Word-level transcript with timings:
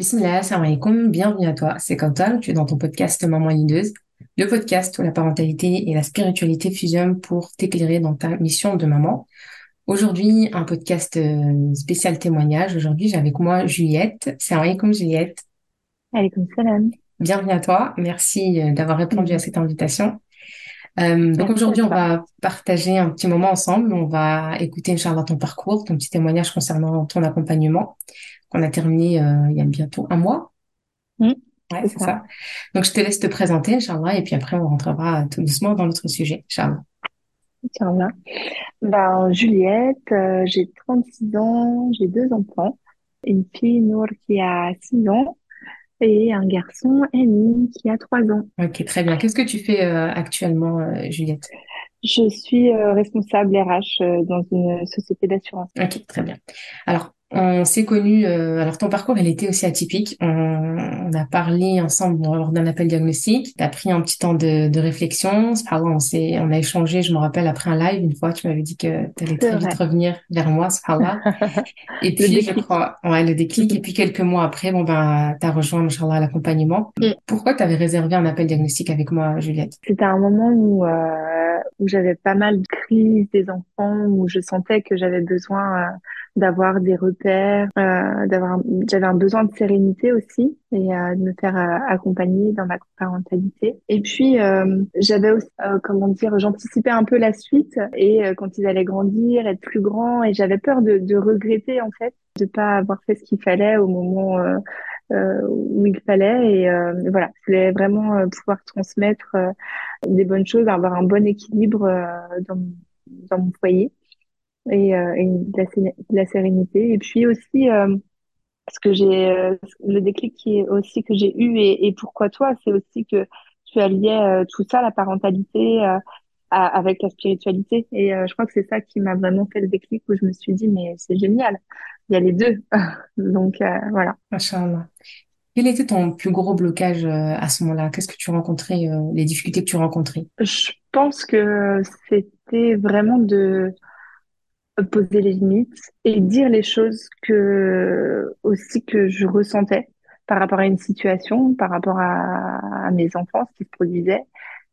Bismillah, 0.00 0.40
alaikum, 0.52 1.10
bienvenue 1.10 1.46
à 1.46 1.52
toi. 1.52 1.74
C'est 1.78 1.94
Kautal, 1.94 2.40
tu 2.40 2.52
es 2.52 2.54
dans 2.54 2.64
ton 2.64 2.78
podcast 2.78 3.22
Maman 3.22 3.48
Leaduse, 3.48 3.92
le 4.38 4.46
podcast 4.46 4.98
où 4.98 5.02
la 5.02 5.10
parentalité 5.10 5.90
et 5.90 5.94
la 5.94 6.02
spiritualité 6.02 6.70
fusionnent 6.70 7.20
pour 7.20 7.52
t'éclairer 7.52 8.00
dans 8.00 8.14
ta 8.14 8.38
mission 8.38 8.76
de 8.76 8.86
maman. 8.86 9.26
Aujourd'hui, 9.86 10.48
un 10.54 10.62
podcast 10.62 11.18
euh, 11.18 11.74
spécial 11.74 12.18
témoignage. 12.18 12.74
Aujourd'hui, 12.76 13.08
j'ai 13.08 13.18
avec 13.18 13.38
moi 13.38 13.66
Juliette. 13.66 14.34
Salam 14.38 14.64
alaikum 14.64 14.94
Juliette. 14.94 15.42
Alaikum 16.14 16.46
salam. 16.56 16.90
Bienvenue 17.18 17.52
à 17.52 17.60
toi. 17.60 17.92
Merci 17.98 18.58
euh, 18.58 18.72
d'avoir 18.72 18.96
répondu 18.96 19.34
à 19.34 19.38
cette 19.38 19.58
invitation. 19.58 20.18
Euh, 20.98 21.34
donc 21.34 21.50
aujourd'hui, 21.50 21.82
on 21.82 21.88
va 21.88 22.24
partager 22.42 22.98
un 22.98 23.10
petit 23.10 23.28
moment 23.28 23.50
ensemble. 23.50 23.92
On 23.92 24.06
va 24.06 24.56
écouter, 24.58 24.92
Inch'Allah, 24.92 25.22
ton 25.22 25.36
parcours, 25.36 25.84
ton 25.84 25.96
petit 25.96 26.10
témoignage 26.10 26.52
concernant 26.52 27.06
ton 27.06 27.22
accompagnement 27.22 27.96
qu'on 28.48 28.62
a 28.62 28.68
terminé 28.68 29.22
euh, 29.22 29.46
il 29.50 29.56
y 29.56 29.60
a 29.60 29.64
bientôt 29.64 30.06
un 30.10 30.16
mois. 30.16 30.52
Mhm. 31.18 31.34
Ouais, 31.72 31.82
C'est 31.82 31.88
c'est 31.88 31.98
ça. 32.00 32.06
ça. 32.06 32.22
Donc, 32.74 32.84
je 32.84 32.92
te 32.92 33.00
laisse 33.00 33.20
te 33.20 33.28
présenter, 33.28 33.76
Inch'Allah, 33.76 34.16
et 34.16 34.24
puis 34.24 34.34
après, 34.34 34.56
on 34.56 34.66
rentrera 34.68 35.26
tout 35.30 35.40
doucement 35.42 35.74
dans 35.74 35.86
notre 35.86 36.08
sujet, 36.08 36.44
Inch'Allah. 36.50 36.82
Inch'Allah. 37.64 38.08
Ben, 38.82 39.32
Juliette, 39.32 39.98
euh, 40.12 40.44
j'ai 40.46 40.70
36 40.86 41.36
ans, 41.36 41.90
j'ai 41.92 42.08
deux 42.08 42.32
enfants. 42.32 42.78
Une 43.26 43.44
fille, 43.54 43.80
Nour, 43.80 44.06
qui 44.26 44.40
a 44.40 44.72
6 44.80 45.08
ans, 45.08 45.36
et 46.00 46.32
un 46.32 46.46
garçon, 46.46 47.02
Amy, 47.12 47.70
qui 47.70 47.88
a 47.90 47.98
3 47.98 48.20
ans. 48.20 48.48
Ok, 48.58 48.84
très 48.84 49.02
bien. 49.02 49.16
Qu'est-ce 49.16 49.34
que 49.34 49.42
tu 49.42 49.58
fais 49.58 49.84
euh, 49.84 50.10
actuellement, 50.10 50.80
euh, 50.80 51.10
Juliette? 51.10 51.48
Je 52.02 52.28
suis 52.28 52.72
euh, 52.72 52.94
responsable 52.94 53.56
RH 53.56 54.24
dans 54.24 54.42
une 54.50 54.86
société 54.86 55.26
d'assurance. 55.26 55.70
Ok, 55.78 56.06
très 56.06 56.22
bien. 56.22 56.36
Alors, 56.86 57.14
on 57.32 57.64
s'est 57.64 57.84
connus, 57.84 58.26
euh, 58.26 58.60
alors 58.60 58.76
ton 58.76 58.88
parcours, 58.88 59.16
il 59.16 59.28
était 59.28 59.48
aussi 59.48 59.64
atypique. 59.64 60.16
On, 60.20 60.76
on 61.10 61.12
a 61.12 61.24
parlé 61.24 61.80
ensemble 61.80 62.22
lors 62.24 62.50
d'un 62.50 62.66
appel 62.66 62.88
diagnostic. 62.88 63.54
Tu 63.56 63.62
as 63.62 63.68
pris 63.68 63.92
un 63.92 64.00
petit 64.00 64.18
temps 64.18 64.34
de, 64.34 64.68
de 64.68 64.80
réflexion. 64.80 65.54
Subhanallah, 65.54 65.94
on 65.94 65.98
s'est, 65.98 66.38
on 66.40 66.50
a 66.50 66.58
échangé, 66.58 67.02
je 67.02 67.12
me 67.12 67.18
rappelle, 67.18 67.46
après 67.46 67.70
un 67.70 67.76
live, 67.76 68.02
une 68.02 68.14
fois, 68.14 68.32
tu 68.32 68.48
m'avais 68.48 68.62
dit 68.62 68.76
que 68.76 69.06
tu 69.16 69.24
allais 69.24 69.36
C'est 69.40 69.50
très 69.50 69.58
vite 69.58 69.74
revenir 69.74 70.16
vers 70.30 70.48
moi, 70.48 70.70
subhanallah. 70.70 71.20
Et 72.02 72.14
puis, 72.14 72.40
je 72.40 72.52
crois, 72.52 72.96
ouais, 73.04 73.24
le 73.24 73.34
déclic. 73.34 73.74
Et 73.74 73.80
puis, 73.80 73.92
quelques 73.92 74.20
mois 74.20 74.44
après, 74.44 74.72
bon, 74.72 74.82
ben, 74.82 75.36
t'as 75.40 75.50
rejoint, 75.50 75.84
Inch'Allah, 75.84 76.20
l'accompagnement. 76.20 76.92
Mm. 76.98 77.12
Pourquoi 77.26 77.54
t'avais 77.54 77.76
réservé 77.76 78.14
un 78.16 78.26
appel 78.26 78.46
diagnostic 78.46 78.90
avec 78.90 79.12
moi, 79.12 79.38
Juliette? 79.38 79.78
C'était 79.86 80.04
un 80.04 80.18
moment 80.18 80.50
où, 80.50 80.84
euh, 80.84 81.58
où 81.78 81.86
j'avais 81.86 82.14
pas 82.16 82.34
mal 82.34 82.60
de 82.60 82.66
crises 82.66 83.28
des 83.32 83.48
enfants, 83.50 84.04
où 84.06 84.28
je 84.28 84.40
sentais 84.40 84.82
que 84.82 84.96
j'avais 84.96 85.20
besoin 85.20 85.78
euh, 85.78 85.86
d'avoir 86.36 86.80
des 86.80 86.96
repères, 86.96 87.68
euh, 87.78 88.26
d'avoir, 88.26 88.60
j'avais 88.88 89.06
un 89.06 89.14
besoin 89.14 89.44
de 89.44 89.52
sérénité 89.52 90.12
aussi 90.12 90.56
et 90.72 90.94
euh, 90.94 91.14
de 91.16 91.22
me 91.22 91.32
faire 91.40 91.56
euh, 91.56 91.78
accompagner 91.88 92.52
dans 92.52 92.66
ma 92.66 92.78
parentalité. 92.98 93.80
Et 93.88 94.00
puis 94.00 94.40
euh, 94.40 94.82
j'avais 94.96 95.32
aussi, 95.32 95.48
euh, 95.64 95.78
comment 95.82 96.08
dire, 96.08 96.38
j'anticipais 96.38 96.90
un 96.90 97.04
peu 97.04 97.18
la 97.18 97.32
suite 97.32 97.78
et 97.94 98.22
quand 98.36 98.58
ils 98.58 98.66
allaient 98.66 98.84
grandir, 98.84 99.46
être 99.46 99.60
plus 99.60 99.80
grands, 99.80 100.22
et 100.22 100.32
j'avais 100.32 100.58
peur 100.58 100.82
de, 100.82 100.98
de 100.98 101.16
regretter 101.16 101.80
en 101.80 101.90
fait, 101.98 102.14
de 102.38 102.46
pas 102.46 102.76
avoir 102.78 103.02
fait 103.04 103.16
ce 103.16 103.24
qu'il 103.24 103.42
fallait 103.42 103.76
au 103.76 103.88
moment 103.88 104.38
euh, 105.12 105.40
où 105.48 105.84
il 105.86 106.00
fallait. 106.06 106.52
Et 106.52 106.70
euh, 106.70 106.94
voilà, 107.10 107.30
je 107.40 107.46
voulais 107.46 107.72
vraiment 107.72 108.16
euh, 108.16 108.26
pouvoir 108.28 108.62
transmettre 108.64 109.36
des 110.06 110.24
bonnes 110.24 110.46
choses, 110.46 110.68
avoir 110.68 110.94
un 110.94 111.02
bon 111.02 111.26
équilibre 111.26 111.88
dans, 112.48 112.62
dans 113.30 113.38
mon 113.38 113.52
foyer 113.58 113.90
et, 114.70 114.94
euh, 114.94 115.14
et 115.16 115.26
de 115.26 115.58
la, 115.58 115.66
sé- 115.66 115.94
de 116.10 116.16
la 116.16 116.26
sérénité. 116.26 116.92
Et 116.92 116.98
puis 116.98 117.26
aussi, 117.26 117.68
euh, 117.70 117.96
ce 118.72 118.80
que 118.80 118.92
j'ai, 118.92 119.30
euh, 119.30 119.56
le 119.86 120.00
déclic 120.00 120.34
qui 120.36 120.58
est 120.58 120.68
aussi 120.68 121.02
que 121.04 121.14
j'ai 121.14 121.34
eu 121.42 121.58
et, 121.58 121.86
et 121.88 121.92
pourquoi 121.94 122.30
toi, 122.30 122.54
c'est 122.64 122.72
aussi 122.72 123.06
que 123.06 123.26
tu 123.66 123.80
alliais 123.80 124.18
euh, 124.18 124.44
tout 124.48 124.64
ça, 124.70 124.82
la 124.82 124.90
parentalité, 124.92 125.84
euh, 125.84 125.98
à- 126.50 126.66
avec 126.68 127.02
la 127.02 127.10
spiritualité. 127.10 127.88
Et 127.92 128.14
euh, 128.14 128.26
je 128.28 128.34
crois 128.34 128.46
que 128.46 128.52
c'est 128.54 128.68
ça 128.68 128.80
qui 128.80 129.00
m'a 129.00 129.14
vraiment 129.16 129.48
fait 129.52 129.60
le 129.60 129.68
déclic 129.68 130.04
où 130.08 130.14
je 130.16 130.24
me 130.26 130.32
suis 130.32 130.54
dit, 130.54 130.68
mais 130.68 130.94
c'est 130.98 131.18
génial, 131.18 131.58
il 132.08 132.14
y 132.14 132.16
a 132.16 132.20
les 132.20 132.32
deux. 132.32 132.62
Donc 133.18 133.60
euh, 133.62 133.78
voilà. 133.92 134.16
Inch'Allah. 134.32 134.88
Quel 135.54 135.66
était 135.66 135.86
ton 135.86 136.12
plus 136.12 136.30
gros 136.30 136.54
blocage 136.54 137.04
à 137.04 137.48
ce 137.48 137.64
moment-là? 137.64 137.90
Qu'est-ce 137.90 138.08
que 138.08 138.16
tu 138.16 138.30
rencontrais, 138.30 138.88
euh, 138.88 139.10
les 139.14 139.24
difficultés 139.24 139.64
que 139.64 139.70
tu 139.70 139.76
rencontrais? 139.76 140.26
Je 140.40 140.72
pense 140.92 141.24
que 141.26 141.82
c'était 142.08 142.76
vraiment 142.76 143.18
de 143.18 143.74
poser 144.82 145.20
les 145.20 145.32
limites 145.32 145.80
et 146.04 146.20
dire 146.20 146.48
les 146.48 146.62
choses 146.62 147.08
que 147.22 148.34
aussi 148.42 148.84
que 148.84 149.08
je 149.08 149.26
ressentais 149.26 149.88
par 150.26 150.38
rapport 150.38 150.60
à 150.60 150.66
une 150.66 150.78
situation, 150.78 151.54
par 151.54 151.70
rapport 151.70 151.98
à, 151.98 152.90
mes 152.92 153.08
enfants, 153.16 153.44
ce 153.50 153.56
qui 153.56 153.64
se 153.64 153.70
produisait. 153.70 154.22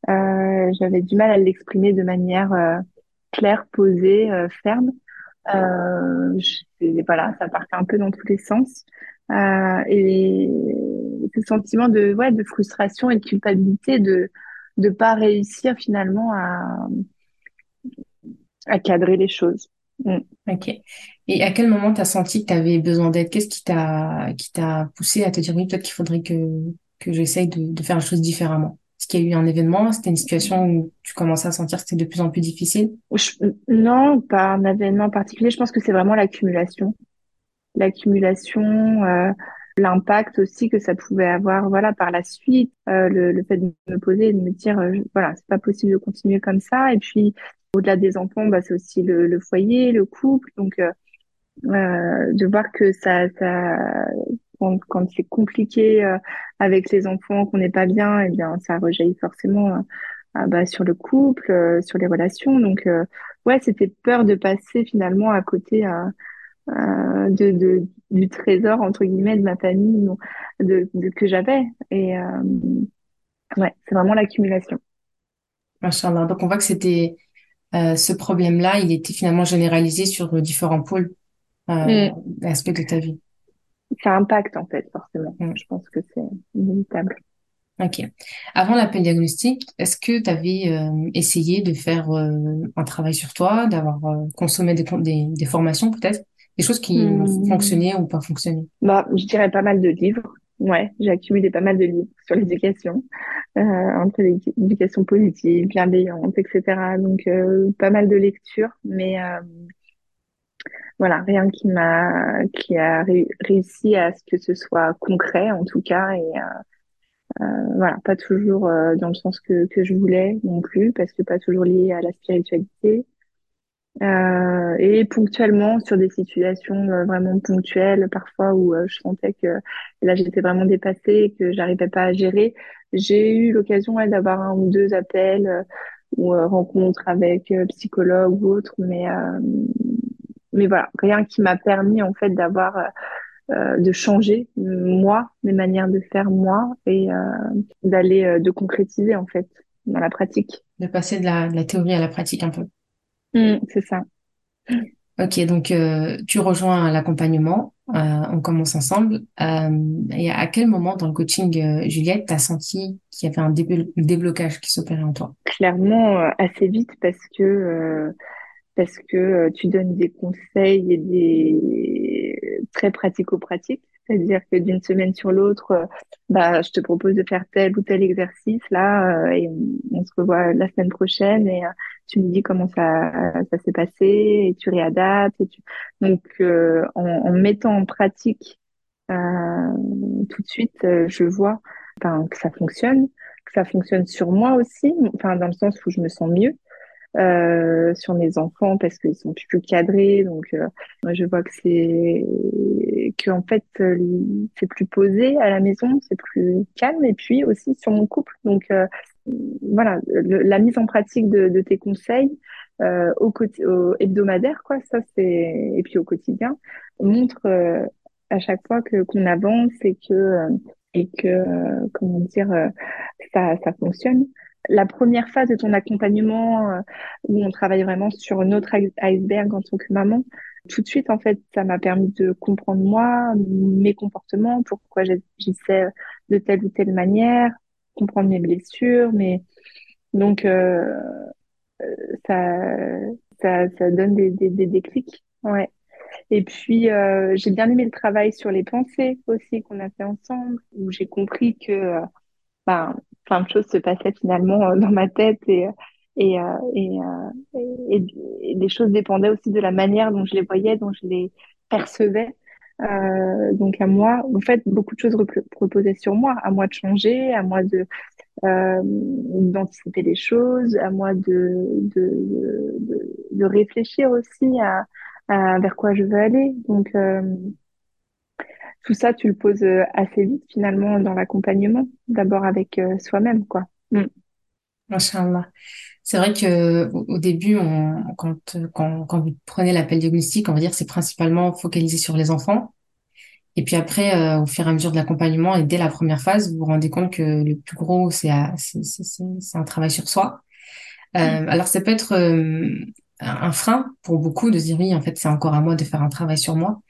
Euh, 0.10 0.72
j'avais 0.80 1.02
du 1.02 1.16
mal 1.16 1.32
à 1.32 1.38
l'exprimer 1.38 1.94
de 1.94 2.04
manière 2.04 2.54
euh, 2.54 2.78
claire, 3.32 3.66
posée, 3.72 4.32
euh, 4.32 4.48
ferme. 4.64 4.92
Voilà, 5.52 7.34
ça 7.40 7.50
partait 7.50 7.76
un 7.76 7.86
peu 7.86 7.98
dans 7.98 8.12
tous 8.12 8.28
les 8.28 8.38
sens. 8.38 8.86
Et 9.32 10.50
ce 11.36 11.42
sentiment 11.42 11.90
de, 11.90 12.14
ouais, 12.14 12.32
de 12.32 12.44
frustration 12.44 13.10
et 13.10 13.16
de 13.18 13.26
culpabilité 13.26 14.00
de 14.00 14.30
de 14.78 14.90
pas 14.90 15.16
réussir 15.16 15.76
finalement 15.76 16.34
à, 16.34 16.88
à 18.68 18.80
cadrer 18.80 19.18
les 19.18 19.28
choses. 19.28 19.70
Mm. 20.04 20.18
Ok. 20.50 20.70
Et 21.28 21.44
à 21.44 21.52
quel 21.52 21.68
moment 21.68 21.94
t'as 21.94 22.06
senti 22.06 22.42
que 22.42 22.46
t'avais 22.48 22.80
besoin 22.80 23.10
d'aide? 23.10 23.30
Qu'est-ce 23.30 23.50
qui 23.50 23.64
t'a, 23.64 24.34
qui 24.38 24.52
t'a 24.52 24.90
poussé 24.96 25.24
à 25.24 25.32
te 25.32 25.40
dire, 25.40 25.56
oui, 25.56 25.68
peut-être 25.68 25.84
qu'il 25.84 25.94
faudrait 25.94 26.22
que, 26.22 26.34
que 27.00 27.12
j'essaye 27.12 27.48
de, 27.48 27.74
de 27.74 27.84
faire 27.84 27.98
les 27.98 28.06
choses 28.06 28.22
différemment? 28.22 28.80
Est-ce 29.00 29.08
qu'il 29.08 29.24
y 29.24 29.28
a 29.28 29.30
eu 29.32 29.34
un 29.40 29.46
événement? 29.46 29.92
C'était 29.92 30.10
une 30.10 30.16
situation 30.16 30.66
où 30.66 30.92
tu 31.04 31.14
commençais 31.14 31.48
à 31.48 31.52
sentir 31.52 31.78
que 31.80 31.86
c'était 31.88 32.04
de 32.04 32.10
plus 32.10 32.22
en 32.22 32.30
plus 32.30 32.42
difficile? 32.42 32.92
Non, 33.68 34.22
pas 34.22 34.54
un 34.54 34.64
événement 34.66 35.10
particulier. 35.10 35.52
Je 35.52 35.58
pense 35.58 35.72
que 35.72 35.80
c'est 35.80 35.92
vraiment 35.92 36.16
l'accumulation. 36.16 36.96
L'accumulation, 37.76 39.04
euh, 39.04 39.32
l'impact 39.78 40.40
aussi 40.40 40.70
que 40.70 40.80
ça 40.80 40.96
pouvait 40.96 41.28
avoir, 41.28 41.70
voilà, 41.70 41.94
par 41.94 42.10
la 42.10 42.24
suite, 42.24 42.74
euh, 42.90 43.08
le, 43.10 43.32
le 43.32 43.44
fait 43.44 43.58
de 43.58 43.72
me 43.88 43.98
poser 44.00 44.30
et 44.30 44.34
de 44.34 44.40
me 44.42 44.50
dire, 44.50 44.80
euh, 44.80 44.94
voilà, 45.14 45.36
c'est 45.36 45.46
pas 45.48 45.60
possible 45.60 45.92
de 45.92 45.98
continuer 45.98 46.40
comme 46.40 46.60
ça. 46.60 46.92
Et 46.94 46.98
puis, 46.98 47.36
au-delà 47.78 47.96
des 47.96 48.18
enfants, 48.18 48.48
bah, 48.48 48.62
c'est 48.62 48.74
aussi 48.74 49.04
le, 49.04 49.40
foyer, 49.40 49.92
le 49.92 50.06
couple. 50.06 50.50
Donc, 50.58 50.80
euh, 50.80 50.92
euh, 51.66 52.34
de 52.34 52.46
voir 52.48 52.72
que 52.72 52.92
ça, 52.92 53.28
quand, 54.60 55.10
c'est 55.16 55.24
compliqué 55.24 56.04
euh, 56.04 56.18
avec 56.60 56.92
les 56.92 57.08
enfants, 57.08 57.46
qu'on 57.46 57.60
n'est 57.60 57.70
pas 57.70 57.86
bien, 57.86 58.22
eh 58.22 58.30
bien, 58.30 58.58
ça 58.60 58.80
rejaillit 58.80 59.18
forcément 59.22 59.86
bah, 60.48 60.66
sur 60.66 60.84
le 60.84 60.94
couple, 60.94 61.80
sur 61.82 62.00
les 62.00 62.08
relations. 62.08 62.60
Donc, 62.60 62.88
ouais, 63.46 63.60
c'était 63.62 63.94
peur 64.04 64.26
de 64.26 64.36
passer 64.36 64.86
finalement 64.86 65.32
à 65.32 65.42
côté 65.42 65.88
du 68.10 68.30
trésor, 68.30 68.82
entre 68.82 69.06
guillemets, 69.06 69.38
de 69.38 69.44
ma 69.44 69.56
famille 69.56 70.10
de, 70.60 70.90
que 71.16 71.28
j'avais. 71.28 71.64
Et 71.92 72.16
ouais, 73.58 73.74
c'est 73.88 73.96
vraiment 73.96 74.16
l'accumulation. 74.16 74.80
Donc, 75.82 76.44
on 76.44 76.48
voit 76.48 76.58
que 76.58 76.64
c'était, 76.64 77.18
ce 77.74 78.14
problème-là, 78.14 78.80
il 78.80 78.92
était 78.92 79.14
finalement 79.14 79.46
généralisé 79.46 80.06
sur 80.06 80.34
euh, 80.34 80.42
différents 80.42 80.82
pôles, 80.84 81.14
euh, 81.70 82.10
Mm. 82.10 82.12
d'aspects 82.26 82.72
de 82.76 82.84
ta 82.84 83.00
vie. 83.00 83.20
Ça 84.04 84.16
impacte, 84.16 84.58
en 84.58 84.66
fait, 84.66 84.90
forcément. 84.92 85.36
Mm. 85.40 85.54
Je 85.56 85.64
pense 85.68 85.88
que 85.90 86.00
c'est 86.14 86.22
inévitable. 86.56 87.16
Ok. 87.80 88.02
Avant 88.56 88.74
l'appel 88.76 89.04
diagnostic, 89.04 89.68
est-ce 89.78 89.98
que 89.98 90.20
tu 90.20 90.30
avais 90.30 90.70
euh, 90.70 91.10
essayé 91.14 91.62
de 91.62 91.74
faire 91.74 92.10
euh, 92.10 92.32
un 92.76 92.84
travail 92.84 93.14
sur 93.14 93.34
toi, 93.34 93.68
d'avoir 93.68 94.04
euh, 94.06 94.26
consommé 94.36 94.74
des, 94.74 94.84
des, 94.84 95.26
des 95.30 95.46
formations 95.46 95.92
peut-être, 95.92 96.22
des 96.58 96.64
choses 96.64 96.80
qui 96.80 96.98
ont 97.00 97.26
Mm. 97.26 97.48
fonctionné 97.50 97.96
ou 97.96 98.08
pas 98.08 98.20
fonctionné? 98.22 98.66
Bah, 98.82 99.06
je 99.16 99.26
dirais 99.26 99.52
pas 99.52 99.62
mal 99.62 99.80
de 99.80 99.90
livres. 99.90 100.24
Ouais, 100.60 100.92
j'ai 101.00 101.12
accumulé 101.12 101.52
pas 101.52 101.62
mal 101.62 101.78
de 101.78 101.86
livres 101.86 102.08
sur 102.26 102.36
l'éducation, 102.36 103.04
euh, 103.58 103.62
entre 103.62 104.24
l'éducation 104.24 105.04
positive, 105.06 105.68
bienveillante, 105.68 106.36
etc. 106.38 106.98
Donc, 106.98 107.28
euh, 107.28 107.72
pas 107.78 107.92
mal 107.92 108.08
de 108.10 108.16
lectures, 108.16 108.72
mais 108.84 109.22
euh, 109.22 109.40
voilà, 111.00 111.22
rien 111.24 111.50
qui 111.50 111.68
m'a, 111.68 112.44
qui 112.54 112.78
a 112.78 113.04
ré- 113.04 113.28
réussi 113.42 113.96
à 113.96 114.14
ce 114.14 114.24
que 114.30 114.38
ce 114.38 114.56
soit 114.56 114.94
concret, 115.00 115.52
en 115.52 115.64
tout 115.66 115.82
cas, 115.82 116.14
et 116.14 116.22
euh, 117.42 117.76
voilà, 117.76 117.98
pas 118.04 118.16
toujours 118.16 118.68
euh, 118.68 118.96
dans 118.96 119.10
le 119.10 119.14
sens 119.14 119.40
que, 119.40 119.66
que 119.68 119.84
je 119.84 119.94
voulais 119.94 120.40
non 120.44 120.62
plus, 120.62 120.92
parce 120.94 121.12
que 121.14 121.24
pas 121.24 121.40
toujours 121.40 121.66
lié 121.66 121.92
à 121.92 122.02
la 122.02 122.12
spiritualité. 122.14 123.06
Euh, 124.04 124.76
et 124.78 125.06
ponctuellement 125.06 125.80
sur 125.80 125.98
des 125.98 126.10
situations 126.10 126.88
euh, 126.90 127.06
vraiment 127.06 127.40
ponctuelles, 127.40 128.08
parfois 128.12 128.54
où 128.54 128.76
euh, 128.76 128.86
je 128.88 129.00
sentais 129.00 129.34
que 129.34 129.48
là 130.04 130.14
j'étais 130.14 130.42
vraiment 130.42 130.66
dépassée, 130.66 131.36
que 131.40 131.52
j'arrivais 131.52 131.88
pas 131.88 132.04
à 132.04 132.14
gérer, 132.14 132.54
j'ai 132.94 133.36
eu 133.36 133.52
l'occasion 133.54 133.96
ouais, 133.96 134.08
d'avoir 134.08 134.42
un 134.42 134.54
ou 134.54 134.70
deux 134.70 134.94
appels 134.94 135.66
ou 136.16 136.30
rencontres 136.30 137.04
avec 137.08 137.52
psychologue 137.70 138.42
ou 138.42 138.54
autre, 138.54 138.74
mais 138.78 139.06
mais 140.54 140.68
voilà, 140.68 140.90
rien 141.00 141.26
qui 141.26 141.42
m'a 141.42 141.58
permis 141.58 142.02
en 142.02 142.14
fait 142.14 142.30
d'avoir 142.30 142.92
de 143.50 143.92
changer 143.92 144.48
moi, 144.56 145.32
mes 145.44 145.52
manières 145.52 145.90
de 145.90 146.00
faire 146.00 146.32
moi 146.32 146.74
et 146.86 147.10
d'aller 147.84 148.40
de 148.40 148.52
concrétiser 148.52 149.18
en 149.18 149.26
fait 149.26 149.48
dans 149.86 150.00
la 150.00 150.10
pratique. 150.10 150.64
De 150.80 150.88
passer 150.88 151.20
de 151.20 151.26
la 151.26 151.64
théorie 151.66 151.94
à 151.94 152.00
la 152.00 152.08
pratique 152.08 152.44
un 152.44 152.52
peu. 152.52 152.68
Mmh, 153.38 153.60
c'est 153.70 153.86
ça. 153.86 154.04
Ok, 155.20 155.44
donc 155.48 155.72
euh, 155.72 156.18
tu 156.28 156.40
rejoins 156.40 156.92
l'accompagnement, 156.92 157.74
euh, 157.90 158.22
on 158.32 158.40
commence 158.40 158.76
ensemble. 158.76 159.22
Euh, 159.42 159.70
et 160.12 160.30
à 160.30 160.46
quel 160.46 160.68
moment 160.68 160.96
dans 160.96 161.08
le 161.08 161.14
coaching, 161.14 161.90
Juliette, 161.90 162.26
t'as 162.28 162.38
senti 162.38 163.00
qu'il 163.10 163.28
y 163.28 163.32
avait 163.32 163.42
un 163.42 163.50
déblocage 163.50 164.62
qui 164.62 164.72
s'opérait 164.72 165.02
en 165.02 165.14
toi? 165.14 165.34
Clairement, 165.44 166.30
assez 166.38 166.68
vite 166.68 166.92
parce 167.02 167.18
que 167.36 168.14
parce 168.76 168.96
que 169.10 169.50
tu 169.56 169.68
donnes 169.70 169.98
des 169.98 170.10
conseils 170.10 170.94
et 170.94 170.98
des 170.98 172.40
très 172.74 172.92
pratico-pratiques. 172.92 173.82
C'est-à-dire 174.08 174.42
que 174.52 174.58
d'une 174.58 174.82
semaine 174.82 175.14
sur 175.14 175.32
l'autre, 175.32 175.72
euh, 175.72 175.86
bah, 176.30 176.62
je 176.62 176.72
te 176.72 176.80
propose 176.80 177.16
de 177.16 177.24
faire 177.28 177.44
tel 177.52 177.78
ou 177.78 177.82
tel 177.82 178.02
exercice 178.04 178.62
là, 178.72 179.26
euh, 179.26 179.32
et 179.32 179.50
on, 179.92 180.06
se 180.06 180.12
revoit 180.18 180.54
la 180.54 180.68
semaine 180.70 180.90
prochaine 180.90 181.48
et 181.48 181.66
euh, 181.66 181.70
tu 182.08 182.20
me 182.20 182.32
dis 182.32 182.42
comment 182.42 182.68
ça, 182.70 183.12
ça 183.52 183.58
s'est 183.58 183.74
passé 183.74 184.06
et 184.06 184.56
tu 184.58 184.70
réadaptes. 184.70 185.40
Et 185.42 185.48
tu... 185.48 185.62
Donc, 186.00 186.24
en, 186.40 187.06
en, 187.06 187.32
mettant 187.32 187.76
en 187.76 187.86
pratique 187.86 188.60
tout 189.10 190.42
de 190.42 190.48
suite, 190.48 190.86
je 191.08 191.24
vois 191.26 191.62
enfin, 192.02 192.26
que 192.30 192.38
ça 192.38 192.50
fonctionne, 192.52 193.08
que 193.46 193.52
ça 193.54 193.66
fonctionne 193.66 194.06
sur 194.08 194.32
moi 194.32 194.54
aussi, 194.54 194.94
enfin 195.16 195.36
dans 195.36 195.48
le 195.48 195.54
sens 195.54 195.78
où 195.86 195.90
je 195.90 196.00
me 196.00 196.08
sens 196.08 196.30
mieux. 196.30 196.58
Euh, 197.18 197.96
sur 197.96 198.14
mes 198.14 198.38
enfants 198.38 198.78
parce 198.78 199.00
qu'ils 199.00 199.16
sont 199.16 199.34
plus 199.34 199.60
cadrés. 199.60 200.24
Donc, 200.24 200.54
euh, 200.54 200.68
je 201.14 201.26
vois 201.26 201.42
que 201.42 201.50
c'est 201.52 202.24
que 203.18 203.32
en 203.32 203.42
fait 203.42 203.64
euh, 203.80 203.98
c'est 204.60 204.68
plus 204.68 204.86
posé 204.86 205.36
à 205.38 205.50
la 205.50 205.60
maison, 205.60 206.00
c'est 206.08 206.16
plus 206.16 206.66
calme. 206.76 207.04
Et 207.06 207.16
puis 207.16 207.44
aussi 207.44 207.74
sur 207.76 207.92
mon 207.92 208.06
couple. 208.06 208.34
Donc 208.44 208.72
voilà, 209.62 210.00
la 210.06 210.60
mise 210.60 210.78
en 210.78 210.86
pratique 210.86 211.28
de, 211.30 211.50
de 211.50 211.62
tes 211.62 211.80
conseils 211.80 212.38
au, 212.80 213.34
au 213.66 213.96
hebdomadaire, 214.00 214.62
quoi. 214.64 214.78
Ça 214.92 215.00
c'est 215.16 215.74
et 215.76 215.82
puis 215.84 215.98
au 215.98 216.04
quotidien 216.04 216.58
montre 217.00 217.48
à 218.30 218.40
chaque 218.40 218.62
fois 218.68 218.84
que 218.84 219.02
qu'on 219.04 219.26
avance 219.26 219.74
et 219.82 219.98
que 220.08 220.50
et 220.94 221.10
que 221.18 221.44
comment 221.94 222.20
dire 222.20 222.50
ça 223.34 223.56
ça 223.64 223.74
fonctionne 223.80 224.28
la 224.70 224.86
première 224.86 225.30
phase 225.30 225.50
de 225.50 225.56
ton 225.56 225.74
accompagnement 225.74 226.70
euh, 226.72 226.82
où 227.28 227.44
on 227.46 227.52
travaille 227.52 227.84
vraiment 227.84 228.10
sur 228.12 228.44
notre 228.46 228.76
iceberg 229.02 229.54
en 229.54 229.62
tant 229.62 229.78
que 229.78 229.92
maman, 229.92 230.24
tout 230.70 230.82
de 230.82 230.88
suite, 230.88 231.10
en 231.10 231.20
fait, 231.20 231.40
ça 231.54 231.64
m'a 231.64 231.80
permis 231.80 232.10
de 232.10 232.34
comprendre 232.34 232.84
moi, 232.84 233.34
mes 233.38 233.94
comportements, 233.94 234.64
pourquoi 234.64 235.04
j'agissais 235.06 235.86
de 236.30 236.38
telle 236.40 236.64
ou 236.66 236.70
telle 236.70 236.94
manière, 236.94 237.52
comprendre 237.96 238.30
mes 238.30 238.40
blessures, 238.40 239.12
mais 239.14 239.44
donc 240.14 240.46
euh, 240.46 240.94
ça, 242.28 243.00
ça, 243.42 243.70
ça 243.78 243.92
donne 243.92 244.16
des, 244.16 244.30
des, 244.32 244.50
des 244.50 244.66
déclics, 244.68 245.24
ouais. 245.44 245.70
Et 246.32 246.44
puis 246.44 246.90
euh, 246.92 247.34
j'ai 247.38 247.52
bien 247.52 247.70
aimé 247.72 247.86
le 247.86 247.92
travail 247.92 248.34
sur 248.34 248.52
les 248.52 248.64
pensées 248.64 249.20
aussi 249.28 249.62
qu'on 249.64 249.80
a 249.80 249.90
fait 249.92 250.04
ensemble, 250.04 250.62
où 250.74 250.92
j'ai 250.92 251.08
compris 251.08 251.58
que 251.58 252.02
ben, 252.68 252.96
plein 253.28 253.42
de 253.42 253.50
choses 253.50 253.68
se 253.68 253.78
passaient 253.78 254.14
finalement 254.20 254.72
euh, 254.72 254.76
dans 254.78 254.90
ma 254.90 255.08
tête 255.08 255.42
et, 255.48 255.68
euh, 255.68 255.72
et, 256.74 256.98
euh, 257.00 258.68
choses 258.70 258.90
dépendaient 258.92 259.30
aussi 259.30 259.52
de 259.52 259.60
la 259.60 259.72
manière 259.72 260.12
dont 260.12 260.26
je 260.26 260.34
les 260.34 260.42
voyais, 260.42 260.78
dont 260.78 260.92
je 260.94 261.06
les 261.08 261.32
percevais. 261.70 262.36
Donc 263.54 263.80
à 263.82 263.88
moi, 263.88 264.24
en 264.36 264.40
fait, 264.40 264.62
beaucoup 264.66 264.96
de 264.96 265.00
choses 265.00 265.16
reposaient 265.60 265.96
sur 265.96 266.16
moi, 266.16 266.36
à 266.44 266.52
moi 266.52 266.68
de 266.68 266.74
changer, 266.74 267.34
à 267.34 267.42
moi 267.44 267.62
d'anticiper 268.44 270.02
les 270.04 270.16
choses, 270.16 270.76
à 270.78 270.92
moi 270.92 271.14
de 271.16 271.90
réfléchir 273.46 274.12
aussi 274.12 274.60
à, 274.62 274.86
vers 275.60 275.76
quoi 275.76 275.96
je 275.96 276.04
veux 276.04 276.20
aller. 276.20 276.56
Tout 278.88 278.94
ça, 278.94 279.14
tu 279.14 279.28
le 279.28 279.34
poses 279.34 279.64
euh, 279.64 279.84
assez 279.94 280.24
vite 280.24 280.46
finalement 280.50 280.98
dans 281.02 281.14
l'accompagnement, 281.14 281.90
d'abord 282.08 282.46
avec 282.46 282.80
euh, 282.80 282.98
soi-même, 283.00 283.46
quoi. 283.46 283.66
Mm. 283.92 284.06
C'est 286.04 286.18
vrai 286.18 286.32
que 286.32 286.90
au 286.94 287.20
début, 287.20 287.58
on, 287.58 288.02
quand, 288.16 288.56
quand, 288.74 289.06
quand 289.06 289.20
vous 289.20 289.36
prenez 289.46 289.74
l'appel 289.74 290.00
diagnostic, 290.00 290.48
on 290.48 290.54
va 290.54 290.62
dire 290.62 290.74
c'est 290.74 290.88
principalement 290.88 291.52
focalisé 291.52 291.98
sur 291.98 292.16
les 292.16 292.32
enfants. 292.32 292.74
Et 293.58 293.66
puis 293.66 293.76
après, 293.76 294.16
euh, 294.16 294.40
au 294.40 294.46
fur 294.46 294.66
et 294.66 294.70
à 294.70 294.74
mesure 294.74 294.92
de 294.92 294.96
l'accompagnement 294.96 295.56
et 295.56 295.64
dès 295.64 295.78
la 295.78 295.90
première 295.90 296.22
phase, 296.22 296.54
vous 296.54 296.60
vous 296.60 296.66
rendez 296.66 296.90
compte 296.90 297.12
que 297.12 297.44
le 297.44 297.58
plus 297.58 297.76
gros, 297.76 298.10
c'est 298.10 298.30
c'est 298.56 299.58
un 299.58 299.64
travail 299.64 299.92
sur 299.92 300.08
soi. 300.08 300.44
Euh, 301.18 301.42
mm. 301.42 301.50
alors 301.50 301.68
ça 301.68 301.82
peut 301.82 301.92
être 301.92 302.14
un 303.20 303.52
frein 303.52 303.88
pour 304.04 304.20
beaucoup 304.20 304.52
de 304.52 304.60
se 304.60 304.66
dire 304.66 304.80
oui, 304.80 304.94
en 304.94 305.02
fait, 305.02 305.18
c'est 305.18 305.28
encore 305.28 305.54
à 305.54 305.62
moi 305.62 305.76
de 305.76 305.84
faire 305.84 306.02
un 306.02 306.10
travail 306.10 306.38
sur 306.38 306.56
moi. 306.56 306.82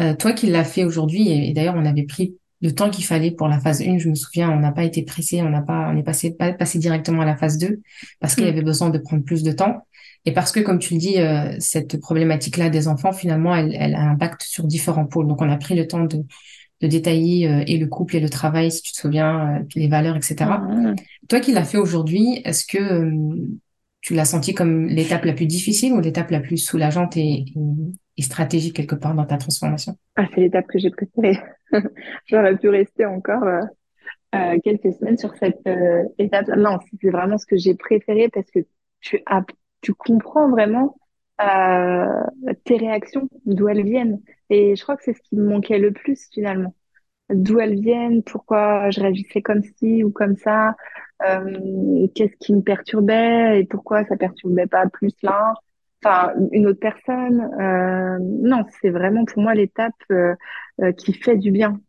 Euh, 0.00 0.14
toi 0.14 0.32
qui 0.32 0.46
l'as 0.46 0.64
fait 0.64 0.84
aujourd'hui, 0.84 1.28
et, 1.30 1.52
d'ailleurs, 1.52 1.74
on 1.76 1.84
avait 1.84 2.04
pris 2.04 2.34
le 2.60 2.72
temps 2.72 2.90
qu'il 2.90 3.04
fallait 3.04 3.32
pour 3.32 3.48
la 3.48 3.58
phase 3.58 3.82
1, 3.82 3.98
je 3.98 4.08
me 4.08 4.14
souviens, 4.14 4.50
on 4.50 4.60
n'a 4.60 4.70
pas 4.70 4.84
été 4.84 5.02
pressé, 5.02 5.42
on 5.42 5.50
n'a 5.50 5.62
pas, 5.62 5.90
on 5.92 5.96
est 5.96 6.04
passé, 6.04 6.30
pas 6.32 6.52
passé 6.52 6.78
directement 6.78 7.22
à 7.22 7.24
la 7.24 7.36
phase 7.36 7.58
2 7.58 7.80
parce 8.20 8.36
qu'il 8.36 8.44
y 8.44 8.46
mm. 8.46 8.50
avait 8.50 8.62
besoin 8.62 8.90
de 8.90 8.98
prendre 8.98 9.24
plus 9.24 9.42
de 9.42 9.50
temps. 9.50 9.86
Et 10.24 10.32
parce 10.32 10.52
que, 10.52 10.60
comme 10.60 10.78
tu 10.78 10.94
le 10.94 11.00
dis, 11.00 11.18
euh, 11.18 11.56
cette 11.58 12.00
problématique-là 12.00 12.70
des 12.70 12.86
enfants, 12.86 13.12
finalement, 13.12 13.56
elle, 13.56 13.74
elle, 13.76 13.96
a 13.96 14.00
un 14.02 14.12
impact 14.12 14.42
sur 14.42 14.64
différents 14.68 15.06
pôles. 15.06 15.26
Donc, 15.26 15.42
on 15.42 15.50
a 15.50 15.56
pris 15.56 15.74
le 15.74 15.88
temps 15.88 16.04
de, 16.04 16.24
de 16.82 16.86
détailler 16.86 17.48
euh, 17.48 17.64
et 17.66 17.78
le 17.78 17.86
couple 17.86 18.16
et 18.16 18.20
le 18.20 18.28
travail, 18.28 18.70
si 18.70 18.82
tu 18.82 18.92
te 18.92 18.98
souviens, 18.98 19.56
euh, 19.56 19.64
les 19.74 19.88
valeurs, 19.88 20.16
etc. 20.16 20.36
Mm. 20.44 20.94
Toi 21.28 21.40
qui 21.40 21.52
l'as 21.52 21.64
fait 21.64 21.78
aujourd'hui, 21.78 22.40
est-ce 22.44 22.66
que 22.66 23.10
tu 24.02 24.14
l'as 24.14 24.24
senti 24.24 24.52
comme 24.52 24.86
l'étape 24.86 25.24
la 25.24 25.32
plus 25.32 25.46
difficile 25.46 25.92
ou 25.92 26.00
l'étape 26.00 26.30
la 26.30 26.40
plus 26.40 26.58
soulageante 26.58 27.16
et, 27.16 27.44
stratégique 28.18 28.76
quelque 28.76 28.94
part 28.94 29.14
dans 29.14 29.24
ta 29.24 29.36
transformation? 29.36 29.96
Ah, 30.16 30.26
C'est 30.34 30.42
l'étape 30.42 30.66
que 30.66 30.78
j'ai 30.78 30.90
préférée. 30.90 31.38
J'aurais 32.26 32.56
pu 32.56 32.68
rester 32.68 33.06
encore 33.06 33.42
euh, 33.44 33.62
euh, 34.34 34.58
quelques 34.64 34.92
semaines 34.94 35.18
sur 35.18 35.34
cette 35.36 35.66
euh, 35.66 36.04
étape. 36.18 36.48
Non, 36.48 36.78
c'est 37.00 37.10
vraiment 37.10 37.38
ce 37.38 37.46
que 37.46 37.56
j'ai 37.56 37.74
préféré 37.74 38.28
parce 38.28 38.50
que 38.50 38.60
tu, 39.00 39.20
as, 39.26 39.42
tu 39.82 39.92
comprends 39.92 40.48
vraiment 40.48 40.96
euh, 41.40 42.24
tes 42.64 42.76
réactions, 42.78 43.28
d'où 43.44 43.68
elles 43.68 43.84
viennent. 43.84 44.20
Et 44.48 44.74
je 44.74 44.82
crois 44.82 44.96
que 44.96 45.04
c'est 45.04 45.14
ce 45.14 45.20
qui 45.22 45.36
me 45.36 45.46
manquait 45.46 45.78
le 45.78 45.92
plus 45.92 46.28
finalement. 46.32 46.74
D'où 47.30 47.60
elles 47.60 47.80
viennent, 47.80 48.22
pourquoi 48.22 48.90
je 48.90 49.00
réagissais 49.00 49.42
comme 49.42 49.62
ci 49.62 50.02
ou 50.04 50.10
comme 50.10 50.36
ça, 50.36 50.76
euh, 51.26 52.06
qu'est-ce 52.14 52.36
qui 52.38 52.54
me 52.54 52.62
perturbait 52.62 53.60
et 53.60 53.64
pourquoi 53.64 54.04
ça 54.04 54.16
perturbait 54.16 54.66
pas 54.66 54.88
plus 54.88 55.12
l'un, 55.22 55.54
enfin 56.02 56.32
une 56.52 56.66
autre 56.66 56.80
personne. 56.80 57.50
Euh, 57.60 58.18
non, 58.20 58.64
c'est 58.80 58.90
vraiment 58.90 59.24
pour 59.24 59.42
moi 59.42 59.54
l'étape 59.54 59.92
euh, 60.10 60.34
euh, 60.80 60.92
qui 60.92 61.12
fait 61.12 61.36
du 61.36 61.50
bien, 61.50 61.80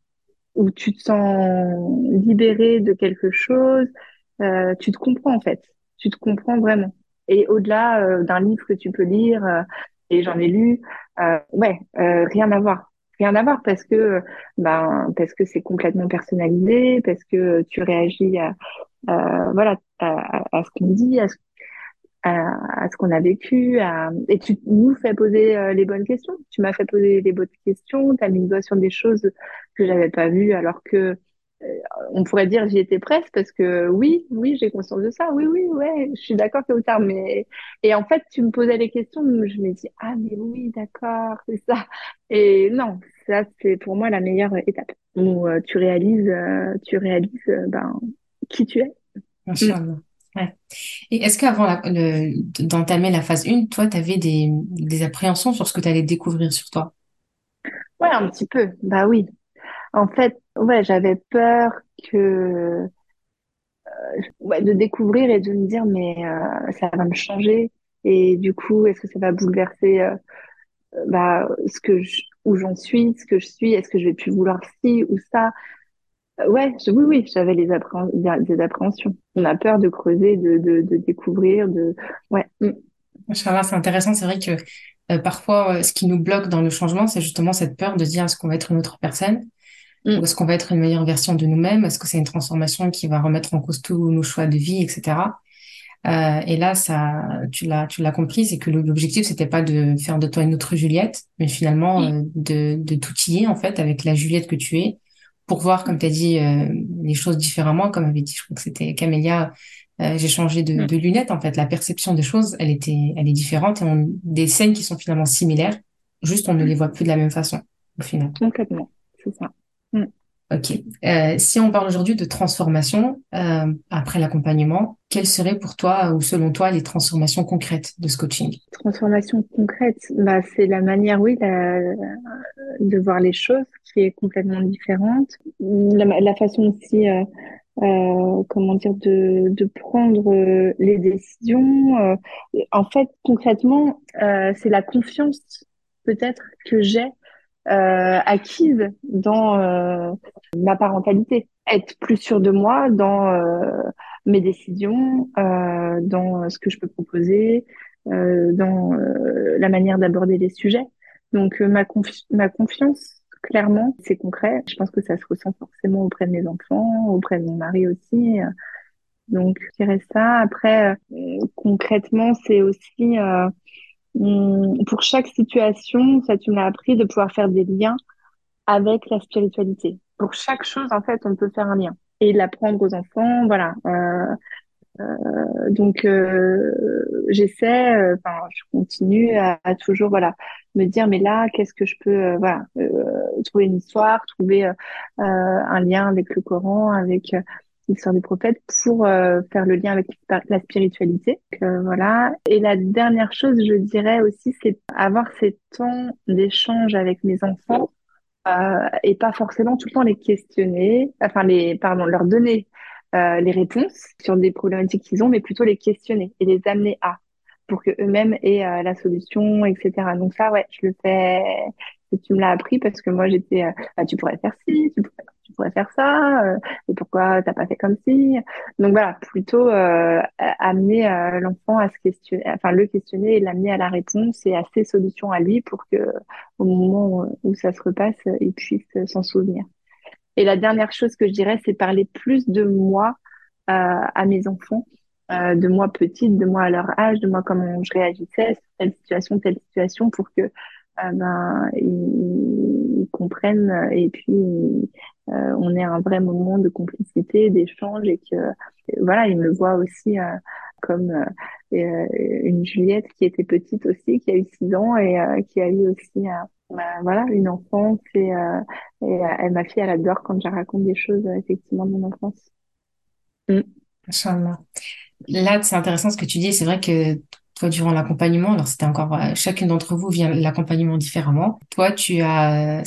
où 0.55 0.71
tu 0.71 0.93
te 0.93 1.01
sens 1.01 2.01
libéré 2.25 2.79
de 2.79 2.93
quelque 2.93 3.31
chose, 3.31 3.87
euh, 4.41 4.75
tu 4.79 4.91
te 4.91 4.97
comprends 4.97 5.35
en 5.35 5.41
fait, 5.41 5.61
tu 5.97 6.09
te 6.09 6.17
comprends 6.17 6.59
vraiment. 6.59 6.93
Et 7.27 7.47
au-delà 7.47 8.21
d'un 8.23 8.41
livre 8.41 8.65
que 8.67 8.73
tu 8.73 8.91
peux 8.91 9.03
lire, 9.03 9.65
et 10.09 10.23
j'en 10.23 10.37
ai 10.39 10.47
lu, 10.47 10.81
ouais, 11.53 11.79
rien 11.95 12.51
à 12.51 12.59
voir 12.59 12.91
rien 13.19 13.35
à 13.35 13.43
voir 13.43 13.61
parce 13.63 13.83
que 13.83 14.21
ben 14.57 15.13
parce 15.15 15.33
que 15.33 15.45
c'est 15.45 15.61
complètement 15.61 16.07
personnalisé 16.07 17.01
parce 17.01 17.23
que 17.23 17.61
tu 17.69 17.81
réagis 17.83 18.37
à, 18.37 18.55
voilà, 19.07 19.77
à, 19.99 20.43
à, 20.57 20.63
ce 20.63 20.69
qu'on 20.75 20.87
dit, 20.87 21.19
à 21.19 21.27
ce, 21.27 21.35
à, 22.23 22.85
à 22.85 22.89
ce 22.89 22.97
qu'on 22.97 23.11
a 23.11 23.19
vécu, 23.19 23.79
et 24.29 24.39
tu 24.39 24.57
nous 24.65 24.95
fais 24.95 25.13
poser 25.13 25.57
euh, 25.57 25.73
les 25.73 25.85
bonnes 25.85 26.05
questions. 26.05 26.33
Tu 26.51 26.61
m'as 26.61 26.73
fait 26.73 26.85
poser 26.85 27.21
les 27.21 27.31
bonnes 27.33 27.47
questions, 27.65 28.15
tu 28.15 28.23
as 28.23 28.29
mis 28.29 28.41
le 28.41 28.47
doigt 28.47 28.61
sur 28.61 28.75
des 28.77 28.89
choses 28.89 29.29
que 29.75 29.85
j'avais 29.85 30.09
pas 30.09 30.29
vues, 30.29 30.53
alors 30.53 30.81
que 30.83 31.17
euh, 31.63 31.67
on 32.11 32.23
pourrait 32.23 32.47
dire 32.47 32.67
j'y 32.67 32.79
étais 32.79 32.99
presque 32.99 33.29
parce 33.33 33.51
que 33.51 33.87
oui, 33.89 34.25
oui, 34.31 34.57
j'ai 34.59 34.71
conscience 34.71 35.01
de 35.01 35.11
ça, 35.11 35.31
oui, 35.33 35.45
oui, 35.45 35.65
ouais, 35.67 36.11
je 36.15 36.21
suis 36.21 36.35
d'accord 36.35 36.63
que 36.67 36.79
tard, 36.81 36.99
mais 36.99 37.47
et 37.83 37.93
en 37.95 38.03
fait 38.05 38.21
tu 38.31 38.41
me 38.41 38.51
posais 38.51 38.77
les 38.77 38.89
questions, 38.89 39.21
je 39.23 39.61
me 39.61 39.73
dis 39.73 39.87
ah 40.01 40.15
mais 40.17 40.35
oui, 40.37 40.71
d'accord, 40.75 41.37
c'est 41.47 41.61
ça. 41.67 41.85
Et 42.29 42.69
non, 42.71 42.99
ça 43.27 43.43
c'est 43.61 43.77
pour 43.77 43.95
moi 43.95 44.09
la 44.09 44.19
meilleure 44.21 44.55
étape 44.67 44.91
où 45.15 45.47
tu 45.67 45.77
réalises, 45.77 46.31
tu 46.85 46.97
réalises 46.97 47.31
ben 47.67 47.99
qui 48.53 48.65
tu 48.65 48.79
es. 48.79 48.93
Ouais. 50.35 50.55
Et 51.11 51.23
est-ce 51.23 51.37
qu'avant 51.37 51.81
d'entamer 52.59 53.11
la 53.11 53.21
phase 53.21 53.47
1, 53.47 53.67
toi, 53.67 53.87
tu 53.87 53.97
avais 53.97 54.17
des, 54.17 54.49
des 54.51 55.03
appréhensions 55.03 55.53
sur 55.53 55.67
ce 55.67 55.73
que 55.73 55.81
tu 55.81 55.87
allais 55.89 56.03
découvrir 56.03 56.51
sur 56.53 56.69
toi? 56.69 56.93
Ouais, 57.99 58.09
un 58.11 58.29
petit 58.29 58.47
peu. 58.47 58.69
Bah 58.83 59.07
oui. 59.07 59.25
En 59.93 60.07
fait, 60.07 60.37
ouais, 60.57 60.83
j'avais 60.83 61.17
peur 61.31 61.71
que 62.11 62.17
euh, 62.17 62.87
ouais, 64.39 64.61
de 64.61 64.73
découvrir 64.73 65.29
et 65.29 65.39
de 65.39 65.51
me 65.53 65.67
dire 65.67 65.85
mais 65.85 66.15
euh, 66.25 66.71
ça 66.79 66.89
va 66.95 67.05
me 67.05 67.13
changer 67.13 67.71
et 68.03 68.37
du 68.37 68.53
coup 68.53 68.85
est-ce 68.85 69.01
que 69.01 69.07
ça 69.07 69.19
va 69.19 69.31
bouleverser 69.31 70.01
euh, 70.01 70.15
bah 71.07 71.47
ce 71.67 71.79
que 71.81 72.03
je, 72.03 72.21
où 72.45 72.55
j'en 72.57 72.75
suis, 72.75 73.15
ce 73.19 73.25
que 73.27 73.39
je 73.39 73.47
suis, 73.47 73.73
est-ce 73.73 73.89
que 73.89 73.99
je 73.99 74.05
vais 74.07 74.13
plus 74.13 74.31
vouloir 74.31 74.59
ci 74.83 75.05
ou 75.09 75.17
ça? 75.31 75.51
Ouais, 76.47 76.73
je- 76.83 76.91
oui, 76.91 77.03
oui, 77.03 77.25
j'avais 77.33 77.53
les 77.53 77.67
des 77.67 78.59
appréhensions. 78.61 79.15
On 79.35 79.45
a 79.45 79.55
peur 79.55 79.77
de 79.79 79.87
creuser, 79.89 80.35
de, 80.37 80.57
de, 80.57 80.81
de 80.81 80.97
découvrir, 80.97 81.67
de, 81.67 81.95
ouais, 82.31 82.45
mm, 82.59 82.71
c'est 83.33 83.75
intéressant. 83.75 84.13
C'est 84.13 84.25
vrai 84.25 84.39
que 84.39 84.51
euh, 85.11 85.19
parfois, 85.19 85.77
euh, 85.77 85.83
ce 85.83 85.93
qui 85.93 86.07
nous 86.07 86.19
bloque 86.19 86.47
dans 86.49 86.61
le 86.61 86.69
changement, 86.69 87.07
c'est 87.07 87.21
justement 87.21 87.53
cette 87.53 87.77
peur 87.77 87.97
de 87.97 88.05
dire 88.05 88.25
est-ce 88.25 88.37
qu'on 88.37 88.47
va 88.47 88.55
être 88.55 88.71
une 88.71 88.77
autre 88.77 88.97
personne 88.99 89.41
ou 90.05 90.21
mm, 90.21 90.23
est-ce 90.23 90.35
qu'on 90.35 90.45
va 90.45 90.55
être 90.55 90.71
une 90.73 90.79
meilleure 90.79 91.05
version 91.05 91.35
de 91.35 91.45
nous-mêmes? 91.45 91.85
Est-ce 91.85 91.99
que 91.99 92.07
c'est 92.07 92.17
une 92.19 92.25
transformation 92.25 92.91
qui 92.91 93.07
va 93.07 93.21
remettre 93.21 93.53
en 93.53 93.61
cause 93.61 93.81
tous 93.81 94.11
nos 94.11 94.23
choix 94.23 94.47
de 94.47 94.57
vie, 94.57 94.83
etc. 94.83 95.41
Euh, 96.07 96.41
et 96.47 96.57
là, 96.57 96.75
ça, 96.75 97.23
tu 97.51 97.65
l'as, 97.67 97.87
tu 97.87 98.01
l'as 98.03 98.11
compris, 98.11 98.45
c'est 98.45 98.57
que 98.59 98.71
l'objectif, 98.71 99.25
c'était 99.27 99.47
pas 99.47 99.61
de 99.63 99.95
faire 100.03 100.19
de 100.19 100.27
toi 100.27 100.43
une 100.43 100.53
autre 100.55 100.75
Juliette, 100.75 101.23
mais 101.39 101.47
finalement 101.49 102.03
euh, 102.03 102.21
de, 102.35 102.77
de 102.79 102.95
t'outiller 102.95 103.47
en 103.47 103.55
fait 103.55 103.79
avec 103.79 104.03
la 104.05 104.15
Juliette 104.15 104.47
que 104.47 104.55
tu 104.57 104.77
es 104.79 104.99
pour 105.45 105.59
voir, 105.59 105.83
comme 105.83 105.97
tu 105.97 106.05
as 106.05 106.09
dit, 106.09 106.39
euh, 106.39 106.69
les 107.01 107.13
choses 107.13 107.37
différemment. 107.37 107.89
Comme 107.91 108.05
avait 108.05 108.21
dit, 108.21 108.33
je 108.35 108.43
crois 108.43 108.55
que 108.55 108.61
c'était 108.61 108.95
Camélia, 108.95 109.53
euh, 110.01 110.17
j'ai 110.17 110.27
changé 110.27 110.63
de, 110.63 110.73
mm, 110.73 110.87
de 110.87 110.97
lunettes 110.97 111.31
en 111.31 111.39
fait. 111.39 111.55
La 111.55 111.65
perception 111.65 112.13
des 112.13 112.23
choses, 112.23 112.55
elle 112.59 112.69
était, 112.69 113.13
elle 113.15 113.27
est 113.27 113.33
différente 113.33 113.81
et 113.81 113.85
on, 113.85 114.07
des 114.23 114.47
scènes 114.47 114.73
qui 114.73 114.83
sont 114.83 114.97
finalement 114.97 115.25
similaires, 115.25 115.77
juste 116.21 116.49
on 116.49 116.53
ne 116.53 116.63
les 116.63 116.75
mm, 116.75 116.77
voit 116.77 116.89
plus 116.89 117.03
de 117.03 117.09
la 117.09 117.17
même 117.17 117.31
façon 117.31 117.61
au 117.99 118.03
final. 118.03 118.31
complètement, 118.39 118.89
c'est 119.23 119.35
ça. 119.35 119.51
Ok. 120.53 120.71
Euh, 121.03 121.35
si 121.37 121.59
on 121.59 121.71
parle 121.71 121.87
aujourd'hui 121.87 122.15
de 122.15 122.25
transformation 122.25 123.21
euh, 123.33 123.73
après 123.89 124.19
l'accompagnement, 124.19 124.99
quelles 125.09 125.25
seraient 125.25 125.57
pour 125.57 125.75
toi 125.75 126.11
ou 126.13 126.21
selon 126.21 126.51
toi 126.51 126.69
les 126.69 126.83
transformations 126.83 127.43
concrètes 127.43 127.93
de 127.99 128.07
ce 128.07 128.17
coaching? 128.17 128.55
Transformation 128.71 129.43
concrète, 129.55 129.97
bah, 130.15 130.41
c'est 130.55 130.67
la 130.67 130.81
manière, 130.81 131.19
oui, 131.19 131.37
de 131.37 132.99
voir 132.99 133.19
les 133.19 133.33
choses 133.33 133.65
qui 133.93 134.01
est 134.01 134.11
complètement 134.11 134.61
différente. 134.61 135.29
La, 135.59 136.35
façon 136.35 136.73
aussi, 136.73 137.09
euh, 137.09 137.23
comment 138.49 138.75
dire, 138.75 138.93
de, 138.93 139.49
de 139.49 139.65
prendre 139.65 140.33
les 140.77 140.99
décisions. 140.99 142.17
En 142.71 142.85
fait, 142.91 143.07
concrètement, 143.23 144.01
c'est 144.13 144.69
la 144.69 144.81
confiance 144.83 145.65
peut-être 146.05 146.43
que 146.65 146.81
j'ai 146.81 147.07
acquise 147.65 148.89
dans 149.03 149.59
euh, 149.59 150.11
ma 150.57 150.75
parentalité. 150.75 151.47
Être 151.71 151.97
plus 151.99 152.17
sûre 152.17 152.41
de 152.41 152.51
moi 152.51 152.89
dans 152.89 153.27
euh, 153.27 153.83
mes 154.25 154.41
décisions, 154.41 155.29
euh, 155.37 155.99
dans 156.01 156.49
ce 156.49 156.59
que 156.59 156.69
je 156.69 156.79
peux 156.79 156.87
proposer, 156.87 157.65
euh, 158.07 158.51
dans 158.53 158.93
euh, 158.93 159.57
la 159.59 159.69
manière 159.69 159.97
d'aborder 159.97 160.37
les 160.37 160.49
sujets. 160.49 160.85
Donc 161.31 161.61
euh, 161.61 161.67
ma, 161.67 161.85
confi 161.85 162.25
ma 162.31 162.49
confiance, 162.49 163.21
clairement, 163.41 163.95
c'est 163.99 164.17
concret. 164.17 164.61
Je 164.67 164.75
pense 164.75 164.91
que 164.91 165.01
ça 165.01 165.17
se 165.17 165.23
ressent 165.29 165.53
forcément 165.57 166.03
auprès 166.03 166.27
de 166.27 166.31
mes 166.31 166.45
enfants, 166.47 167.07
auprès 167.07 167.39
de 167.39 167.45
mon 167.45 167.55
mari 167.55 167.87
aussi. 167.87 168.39
Donc 169.29 169.57
je 169.61 169.83
dirais 169.83 170.01
ça. 170.11 170.39
Après, 170.39 170.97
euh, 171.11 171.39
concrètement, 171.55 172.33
c'est 172.45 172.61
aussi 172.61 173.17
euh, 173.17 173.49
pour 174.85 175.01
chaque 175.01 175.27
situation, 175.27 176.21
ça 176.23 176.37
tu 176.37 176.51
m'as 176.51 176.65
appris 176.65 176.95
de 176.95 177.03
pouvoir 177.05 177.31
faire 177.31 177.49
des 177.49 177.63
liens 177.63 177.97
avec 178.67 179.09
la 179.09 179.19
spiritualité. 179.19 179.99
Pour 180.17 180.33
chaque 180.33 180.63
chose, 180.63 180.87
en 180.91 181.01
fait, 181.01 181.21
on 181.25 181.35
peut 181.35 181.49
faire 181.53 181.67
un 181.67 181.75
lien 181.75 181.95
et 182.19 182.31
l'apprendre 182.33 182.81
aux 182.81 182.93
enfants. 182.93 183.47
Voilà. 183.47 183.73
Euh, 183.87 184.35
euh, 184.99 185.69
donc, 185.71 186.05
euh, 186.05 186.71
j'essaie, 187.29 187.95
euh, 187.95 188.15
je 188.55 188.61
continue 188.71 189.35
à, 189.35 189.59
à 189.63 189.73
toujours, 189.75 190.09
voilà, 190.09 190.35
me 190.75 190.85
dire, 190.85 191.07
mais 191.07 191.19
là, 191.19 191.47
qu'est-ce 191.51 191.73
que 191.73 191.85
je 191.85 191.95
peux, 191.99 192.11
euh, 192.11 192.37
voilà, 192.37 192.65
euh, 192.77 192.91
trouver 193.43 193.65
une 193.65 193.77
histoire, 193.77 194.21
trouver 194.27 194.71
un 195.17 195.79
lien 195.79 196.07
avec 196.07 196.33
le 196.35 196.41
Coran, 196.41 196.91
avec 196.91 197.35
l'histoire 197.87 198.13
des 198.13 198.21
prophètes, 198.21 198.61
pour 198.83 199.05
euh, 199.05 199.41
faire 199.51 199.65
le 199.65 199.75
lien 199.75 199.91
avec 199.91 200.07
la 200.29 200.59
spiritualité. 200.59 201.39
Euh, 201.61 201.81
voilà. 201.81 202.33
Et 202.47 202.59
la 202.59 202.75
dernière 202.75 203.33
chose, 203.33 203.57
je 203.57 203.75
dirais 203.75 204.21
aussi, 204.21 204.55
c'est 204.61 204.79
avoir 204.95 205.25
ces 205.39 205.57
temps 205.77 206.09
d'échange 206.27 206.95
avec 206.95 207.23
mes 207.23 207.37
enfants 207.43 207.89
euh, 208.47 208.89
et 209.03 209.15
pas 209.15 209.31
forcément 209.31 209.77
tout 209.77 209.87
le 209.87 209.93
temps 209.93 210.01
les 210.01 210.15
questionner, 210.15 211.13
enfin 211.21 211.43
les, 211.43 211.77
pardon, 211.77 212.05
leur 212.05 212.25
donner 212.25 212.67
euh, 213.15 213.39
les 213.39 213.51
réponses 213.51 214.07
sur 214.21 214.35
des 214.37 214.51
problématiques 214.51 215.03
qu'ils 215.03 215.23
ont, 215.23 215.29
mais 215.29 215.39
plutôt 215.39 215.63
les 215.63 215.77
questionner 215.77 216.33
et 216.39 216.45
les 216.45 216.61
amener 216.65 216.97
à 217.01 217.17
pour 217.67 217.81
que 217.83 217.91
eux-mêmes 218.01 218.37
aient 218.43 218.65
euh, 218.65 218.83
la 218.83 218.95
solution, 218.95 219.65
etc. 219.65 219.93
Donc 220.17 220.33
ça, 220.33 220.51
ouais, 220.51 220.65
je 220.71 220.87
le 220.87 220.95
fais. 221.01 221.41
Tu 222.23 222.33
me 222.33 222.39
l'as 222.41 222.51
appris 222.51 222.79
parce 222.79 223.01
que 223.01 223.09
moi 223.09 223.27
j'étais, 223.29 223.63
ah, 223.97 224.05
tu 224.05 224.17
pourrais 224.17 224.37
faire 224.37 224.53
ci, 224.67 224.91
tu 224.95 225.01
pourrais, 225.01 225.25
pourrais 225.53 225.71
faire 225.71 225.89
ça, 225.95 226.43
euh, 226.43 226.57
et 226.89 226.93
pourquoi 226.93 227.41
t'as 227.43 227.53
pas 227.53 227.67
fait 227.67 227.75
comme 227.75 227.97
ci. 228.07 228.37
Donc 228.79 228.91
voilà, 228.91 229.17
plutôt 229.21 229.69
euh, 229.69 230.21
amener 230.37 231.07
euh, 231.07 231.39
l'enfant 231.39 231.77
à 231.77 231.89
se 231.89 231.97
questionner, 232.03 232.43
enfin 232.47 232.71
le 232.71 232.87
questionner 232.87 233.37
et 233.37 233.39
l'amener 233.39 233.71
à 233.71 233.77
la 233.77 233.89
réponse 233.89 234.45
et 234.45 234.55
à 234.55 234.63
ses 234.73 234.83
solutions 234.83 235.31
à 235.31 235.39
lui 235.39 235.61
pour 235.61 235.85
que 235.91 235.97
au 236.59 236.65
moment 236.65 237.27
où 237.43 237.55
ça 237.55 237.73
se 237.73 237.81
repasse, 237.81 238.15
il 238.41 238.53
puisse 238.53 238.87
s'en 239.05 239.23
souvenir. 239.23 239.63
Et 240.35 240.45
la 240.45 240.57
dernière 240.57 240.91
chose 240.91 241.15
que 241.15 241.27
je 241.27 241.33
dirais, 241.33 241.59
c'est 241.65 241.73
parler 241.73 242.05
plus 242.05 242.47
de 242.49 242.63
moi 242.63 243.15
à 243.67 244.25
mes 244.25 244.47
enfants, 244.47 244.85
de 245.29 245.67
moi 245.67 245.91
petite, 245.91 246.37
de 246.37 246.45
moi 246.45 246.63
à 246.63 246.69
leur 246.69 246.99
âge, 246.99 247.19
de 247.19 247.27
moi 247.27 247.43
comment 247.43 247.81
je 247.83 247.93
réagissais, 247.93 248.57
telle 248.77 248.93
situation, 248.93 249.39
telle 249.39 249.59
situation, 249.67 250.09
pour 250.09 250.27
que 250.35 250.51
euh, 251.03 251.11
ben 251.13 251.69
ils, 251.75 253.01
ils 253.01 253.07
comprennent 253.11 253.89
et 253.91 254.09
puis 254.09 254.33
euh, 255.29 255.55
on 255.57 255.75
ait 255.75 255.83
un 255.83 256.01
vrai 256.01 256.19
moment 256.19 256.57
de 256.57 256.69
complicité, 256.69 257.49
d'échange 257.49 258.07
et 258.07 258.19
que 258.29 258.35
voilà, 258.99 259.27
ils 259.27 259.37
me 259.37 259.51
voient 259.53 259.75
aussi 259.75 260.19
euh, 260.19 260.25
comme 260.81 261.11
euh, 261.11 261.25
euh, 261.73 262.07
une 262.43 262.65
Juliette 262.65 263.07
qui 263.17 263.25
était 263.25 263.43
petite 263.43 263.85
aussi, 263.85 264.19
qui 264.19 264.31
a 264.31 264.35
eu 264.35 264.45
six 264.57 264.75
ans 264.75 264.97
et 264.97 265.19
euh, 265.19 265.41
qui 265.49 265.61
a 265.61 265.69
eu 265.69 265.87
aussi 265.87 266.27
euh, 266.27 266.73
voilà 267.03 267.25
une 267.31 267.47
enfance 267.47 267.99
et, 268.15 268.31
et 269.01 269.21
elle, 269.39 269.51
ma 269.51 269.63
fille 269.63 269.83
elle 269.83 269.91
adore 269.91 270.23
quand 270.23 270.41
je 270.41 270.47
raconte 270.49 270.83
des 270.83 270.95
choses 270.95 271.25
effectivement 271.37 271.85
de 271.85 271.91
mon 271.91 272.07
enfance. 272.07 272.51
Mm. 273.47 273.61
Là, 275.27 275.61
c'est 275.61 275.75
intéressant 275.75 276.09
ce 276.09 276.17
que 276.17 276.25
tu 276.25 276.39
dis. 276.39 276.53
C'est 276.53 276.65
vrai 276.65 276.79
que 276.79 277.21
toi, 277.63 277.69
durant 277.69 277.93
l'accompagnement, 277.93 278.51
alors 278.51 278.67
c'était 278.67 278.85
encore, 278.85 279.13
euh, 279.13 279.31
chacune 279.35 279.67
d'entre 279.67 279.95
vous 279.95 280.09
vient 280.09 280.29
l'accompagnement 280.29 280.97
différemment. 280.97 281.59
Toi, 281.69 281.93
tu 281.93 282.19
as, 282.21 282.83